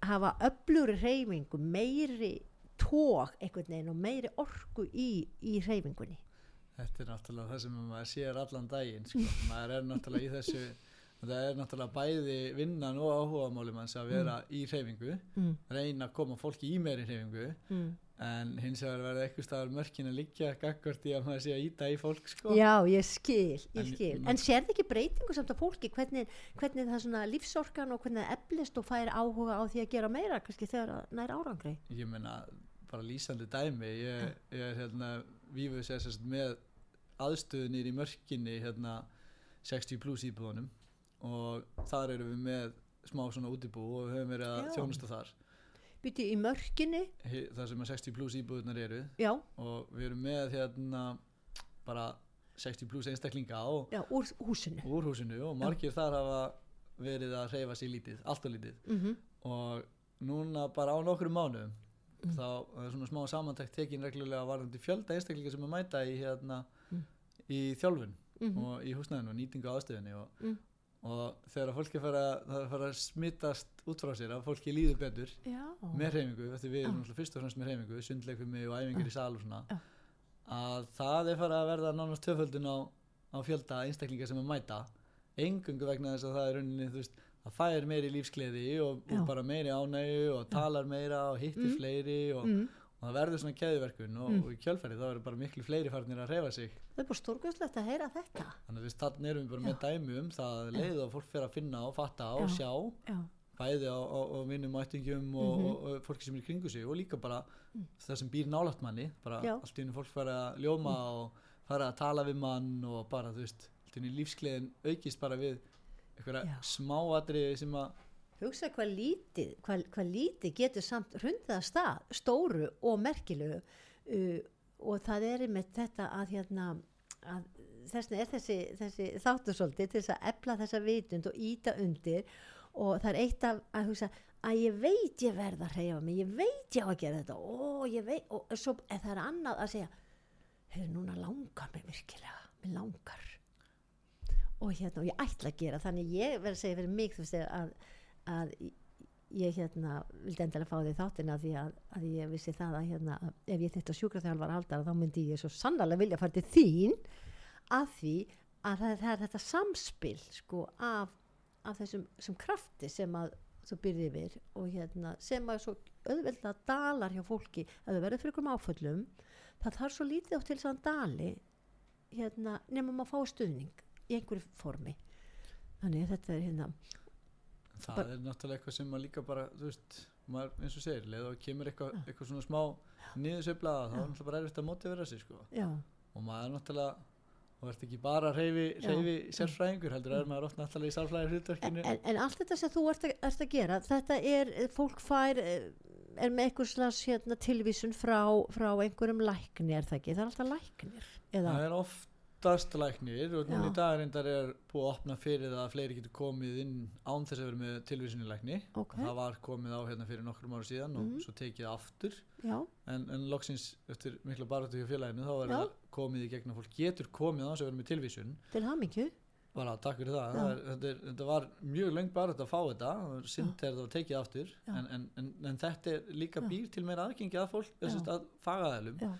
[0.04, 2.34] hafa öfluri reyfingu meiri
[2.80, 6.18] tók einhvern veginn og meiri orku í, í reyfingunni
[6.74, 9.22] þetta er náttúrulega það sem maður sér allan daginn sko.
[9.50, 10.64] maður er náttúrulega í þessu
[11.24, 15.52] það er náttúrulega bæði vinnan og áhuga málum hans að vera í hreyfingu mm.
[15.72, 17.92] reyna að koma fólki í meiri hreyfingu Mm.
[18.22, 21.64] En hins vegar verða eitthvað staðar mörkin að liggja gaggvart í að maður sé að
[21.64, 22.52] íta í fólk sko.
[22.54, 24.12] Já, ég skil, ég En- skil.
[24.30, 26.28] En, sérðu ekki breytingu samt á fólki, hvernig,
[26.60, 30.08] hvernig það svona lífsorkan og hvernig það eflist og fær áhuga á því að gera
[30.08, 31.74] meira, kannski þegar það nær árangri?
[31.90, 32.36] ég meina
[32.90, 35.10] bara lýsandi dæmi ég, ég er hérna
[35.50, 36.54] vífuð sér sérst með
[37.18, 39.00] aðstöðunir í mörkinni hérna
[39.66, 40.68] 60 pluss íbúðunum
[41.24, 42.72] og þar erum við með
[43.10, 45.32] smá svona útibú og við höfum verið að þjónusta þar
[46.04, 50.22] Byrju í mörkinni, Hi- þar sem að 60 pluss íbúðunar eru já, og við erum
[50.26, 51.04] með hérna
[51.86, 52.14] bara
[52.56, 54.82] 60 pluss einstaklinga á já, úr húsinu.
[54.84, 56.54] úr húsinu og margir þar hafa
[57.00, 59.82] verið að hreyfa sér lítið, allt og lítið Mm og
[60.24, 61.72] núna bara á nokkrum mánuðum
[62.24, 62.30] Mm.
[62.38, 66.64] þá er svona smá samantækt tekin reglulega varðandi fjölda einstaklinga sem að mæta í hérna
[66.90, 67.02] Mm.
[67.50, 68.56] í þjálfun -hmm.
[68.64, 70.56] og í húsnæðinu og nýtingu á aðstöðunni og, Mm.
[71.04, 72.20] Og þegar fólki fara,
[72.70, 76.80] fara að smittast út frá sér að fólki líður betur Já, með hreyfingu, því við
[76.86, 79.60] erum náttúrulega fyrst og fremst með hreyfingu, sundleikumi og æfingar í sal og svona
[80.54, 82.76] að það er fara að verða nánast töföldun á,
[83.32, 84.80] á fjölda einstaklinga sem að mæta.
[85.40, 89.42] Engungu vegna þess að það er rauninni veist, það fær meiri lífsgleði og, og bara
[89.44, 91.76] meiri ánægu og talar meira og hittir Mm.
[91.80, 92.68] fleiri og, mm.
[93.04, 94.42] Og það verður svona keðverkun og, Mm.
[94.44, 97.20] og í kjölfæri þá eru bara miklu fleiri farnir að hreyfa sig það er bara
[97.20, 98.44] stórkvæslegt að heyra þetta.
[98.66, 101.42] þannig að þannig erum við bara með dæmi um það að leið og fólk fer
[101.42, 102.56] að finna og fatta og Já.
[102.56, 103.16] sjá Já,
[103.58, 104.38] bæði á, á, á
[104.82, 105.66] ættingjum og, Mhm.
[105.66, 107.44] og, og fólki sem er í kringu sig og líka bara
[107.74, 107.86] Mm.
[108.00, 109.54] það sem býr nálægt manni bara Já.
[109.60, 111.32] allt í hennu fólk fara að ljóma og
[111.66, 115.36] fara að tala við mann og bara þú veist, allt í hennu lífsgleðin aukist bara
[115.36, 115.58] við
[116.16, 116.58] einhverja Já.
[116.62, 117.90] smáatriði sem að
[118.48, 124.40] hugsa hvað lítið, hvað, hvað lítið getur samt hrundið að stað, stóru og merkilegu uh,
[124.84, 126.72] og það er með þetta að hérna
[127.24, 127.46] að
[127.88, 132.36] þessna er þessi, þessi þáttur svolítið til þess að efla þessa vitund og íta undir
[132.74, 134.08] og það er eitt af að hugsa
[134.44, 137.36] að ég veit ég verð að hreyfa mig, ég veit ég á að gera þetta
[137.38, 139.90] og ég veit, og svo er það annað að segja,
[140.74, 143.22] hefur núna langar mig virkilega, mig langar.
[144.64, 147.24] Og hérna, og ég ætla að gera þannig ég verð að segja fyrir mig þú
[147.24, 147.72] veist að,
[148.30, 148.54] að
[149.34, 153.18] ég hérna vildi endilega fá því þáttina því að, að ég vissi það að hérna
[153.18, 156.94] að ef ég þetta sjúkraþjálfar aldar þá myndi ég svo sannlega vilja fara til þín
[157.74, 158.14] að því
[158.64, 161.16] að það, það er þetta samspil sko af,
[161.64, 166.52] af þessum sem krafti sem að þú byrði yfir og hérna sem að svo auðvelda
[166.68, 167.64] dalar hjá fólki.
[167.84, 169.04] Að þau verður fyrir einhverjum áföllum
[169.62, 171.30] það þarf svo lítið á til þess að dali
[172.14, 174.94] hérna nema maður fá stuðning í einhverju formi.
[175.80, 176.68] Þannig að þetta er hérna
[177.84, 179.98] það Bara- er náttúrulega eitthvað sem að líka bara þú veist,
[180.34, 182.60] maður eins og segir leið og kemur eitthvað, eitthvað svona smá
[183.24, 185.42] niðursveifla þá er náttúrulega bara erfitt að mótivera sig sko.
[186.14, 186.94] og maður er náttúrulega
[187.64, 188.90] og ert ekki bara reyfi, Já.
[188.90, 192.58] reyfi sérfræðingur heldur er maður oft náttúrulega í sálfræði en, hlutverkinu en, en allt þetta
[192.60, 197.00] sem þú ert að, ert að gera þetta er, fólk fær er með einhvers slags
[197.08, 198.20] hérna, tilvísun frá,
[198.54, 201.76] frá einhverjum lækni er það ekki, það er alltaf læknir eða, það er
[202.44, 205.94] oftast læknir og núna í dag reyndar er búið að opna fyrir það að fleiri
[205.96, 206.74] getur komið inn
[207.08, 210.56] án þess að vera með tilvísinni lækni ok, það var komið á hérna fyrir nokkrum
[210.58, 211.20] ára síðan og Mhm.
[211.24, 212.14] svo tekið aftur.
[212.44, 216.58] En, en loksins eftir mikla baráttu hjá félaginu þá er það komið í gegn að
[216.60, 218.34] fólk getur komið á þess að vera með tilvísun.
[218.52, 219.10] Til hamingju.
[219.54, 222.60] Bara takk fyrir það, það er, þetta, er, þetta var mjög löng bara að fá
[222.74, 222.88] þetta.
[223.06, 223.44] Og Já.
[223.56, 224.48] þegar það var tekið aftur.
[224.66, 229.12] En, en, en, þetta er líka býr til meira aðgengi að fólk að fagaðælum Já.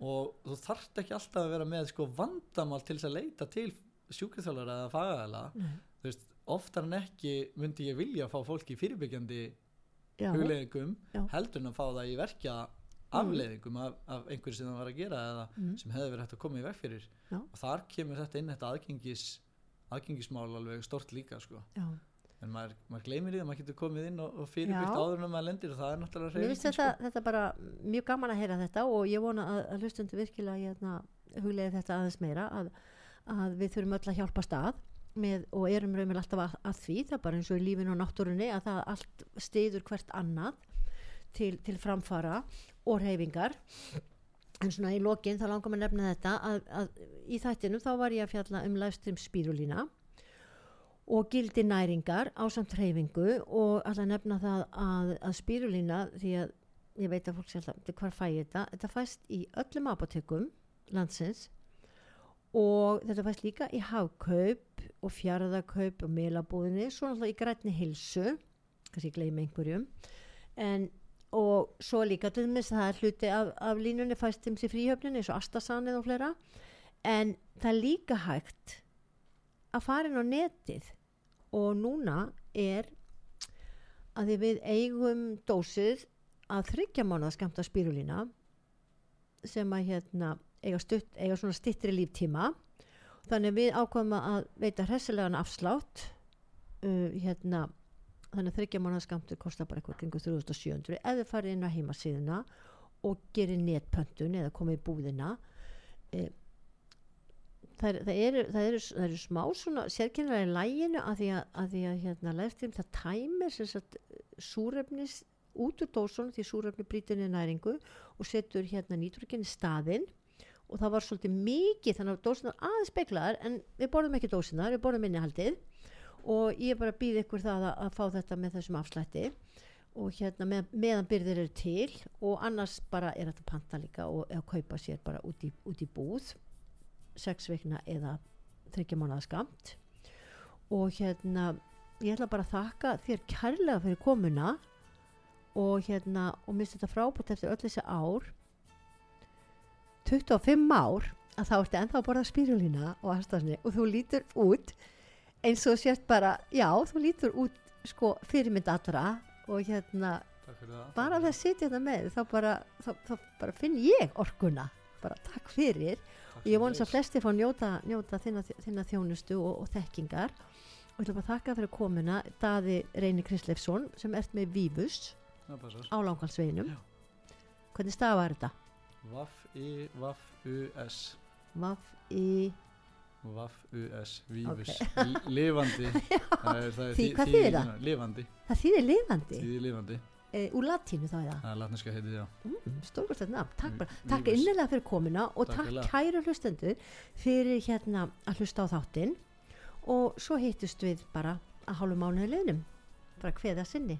[0.00, 3.70] Og þú þarft ekki alltaf að vera með sko vandamál til þess að leita til
[4.12, 5.70] sjúkriðþjólara eða fagaðæla Nei.
[6.02, 6.26] þú veist,
[6.56, 9.40] oftar en ekki myndi ég vilja fá fólki fyrirbyggjandi
[10.20, 10.30] Já.
[10.32, 11.22] hugleðingum Já.
[11.32, 12.56] heldur en að fá það í verkja
[13.16, 15.76] afleðingum af, af einhverju sem það var að gera eða Mm.
[15.78, 17.38] sem hefði verið hægt að koma í veg fyrir Já.
[17.40, 19.24] og þar kemur þetta inn þetta aðgengis
[19.94, 21.62] aðgengismál alveg stort líka sko.
[22.46, 25.30] En maður, maður gleymir því að maður getur komið inn og, og fyrirbyggt áður að
[25.32, 27.44] maður lendir og það er náttúrulega Mér finnst þetta, þetta bara
[27.82, 30.92] mjög gaman að heyra þetta og ég vona að, að hlustundu virkilega hérna,
[31.40, 32.70] huglega þetta aðeins meira að,
[33.34, 34.80] að við þurfum öll að hjálpa stað
[35.16, 36.98] með, og erum raumil alltaf að, að því.
[37.08, 40.60] Það er bara eins og í lífinu og náttúrunni að það allt stiður hvert annað
[41.36, 42.42] til, til framfara
[42.86, 43.56] og reyfingar
[44.62, 47.90] en svona í lokin þá langar maður að nefna þetta að, að í þættinum þá
[48.00, 49.86] var ég að fjalla um livestream spírulína
[51.06, 56.54] og gildi næringar á samt hreyfingu og alltaf nefna það að, að spírulína því að
[56.96, 58.64] ég veit að fólk sé alltaf, "Bíddu, hvar fæ ég þetta?
[58.72, 60.50] Þetta fæst í öllum apotekum
[60.90, 61.48] landsins
[62.54, 68.38] og þetta fæst líka í hafkaup og fjaraðakaup og meilabúðinni svo náttúrulega í grætni hilsu
[68.90, 69.86] kannski ég gleymi einhverjum.
[70.56, 70.90] En
[71.36, 75.20] og svo líka til dæmis það er hluti af, af línunni fæst þeim sér fríhöfninni
[75.20, 76.34] eins og Astasanið og fleira.
[77.04, 78.82] En það er líka hægt
[79.76, 80.95] að fara inn á netið
[81.56, 82.18] og núna
[82.54, 82.88] er
[84.16, 86.04] að við eigum dósið
[86.52, 88.26] að þryggja mánuða skamta spírulína
[89.46, 92.52] sem að hérna eiga, stutt, eiga svona stittri líftíma.
[93.26, 96.06] Þannig við ákvæmum að veita hressilegan afslátt
[96.86, 97.66] uh, hérna
[98.30, 101.70] þannig að þryggja mánuða skamtu kostar bara eitthvað kringu 3700 ef þið farið inn á
[101.72, 102.40] heimasíðuna
[103.06, 105.30] og gerir netpöntun eða komið í búðina
[106.12, 106.30] eh,
[107.80, 111.46] það, það, eru, það, eru, það eru smá svona sérkennilega í læginu að því að,
[111.62, 113.98] að, því að hérna, lefstým það tæmir sagt,
[114.42, 115.16] súrefnis
[115.56, 117.74] út úr dósunum því súrefni niður næringu
[118.16, 120.06] og setur hérna nýtrúkin í staðinn.
[120.66, 124.72] Og það var svolítið mikið þannig að dósunar aðeins speklaðar en við borðum ekki dósunar,
[124.74, 125.60] við borðum innihaldið.
[126.26, 129.28] Og ég bara að býða ykkur það að, að fá þetta með þessum afslætti.
[129.96, 134.26] Og hérna með, meðan byrðir eru til og annars bara er þetta panta líka og
[134.50, 136.34] kaupa sér bara út í, út í búð
[137.20, 138.16] sex vikna eða
[138.74, 139.76] þryggja mánuða skamt
[140.74, 141.54] og hérna
[142.02, 144.56] ég ætla bara að þakka þér kærlega fyrir komuna
[145.56, 148.26] og hérna og minnst þetta frábært eftir öll þessi ár.
[150.06, 151.06] 25 ár
[151.36, 154.74] að þá ertu ennþá að borða spírulína og aðstafni og þú lítur út
[155.46, 157.56] eins og sért bara, já, þú lítur út
[157.86, 160.18] sko fyrirmynd allra og hérna
[160.96, 162.52] bara að það sitja þetta með þá bara,
[162.84, 164.68] þá, þá bara finn ég orkuna.
[165.02, 166.00] Bara takk fyrir
[166.44, 170.30] ég vonast fyrir að flesti fá njóta, njóta þinna, þinna þjónustu og, og þekkingar.
[170.96, 174.46] Og ég ætla bara þakka fyrir komuna Daði Reyni Kristleifsson sem ert með
[175.62, 175.88] passar.
[175.92, 176.70] á Langalsveginum
[177.76, 178.50] hvernig stafar þetta?
[179.12, 180.96] Vaff-I-Vaff-U-S
[181.54, 182.52] Vaff í
[183.26, 184.70] Vaff-U-S Vívus.
[185.02, 185.88] L- Lifandi.
[186.46, 187.70] Það er, það er Því- hvað þýðir það?
[187.88, 188.24] Lifandi.
[188.48, 189.38] Það þýðir lifandi?
[189.42, 189.96] Þýðir lifandi
[190.36, 192.24] e, úr latínu þá er það er latneska heitið, já.
[192.44, 193.90] Mm, stórkvæmstætt nafn, takk Mm, bara.
[194.10, 194.34] takk Vífus.
[194.40, 196.74] innilega fyrir komuna og Takk takk, kæru hlustendur
[197.24, 199.14] fyrir hérna að hlusta á þáttinn.
[199.86, 202.60] Og svo hittust við bara að hálfu mánuði liðnum.
[203.22, 203.98] Bara hveða sinni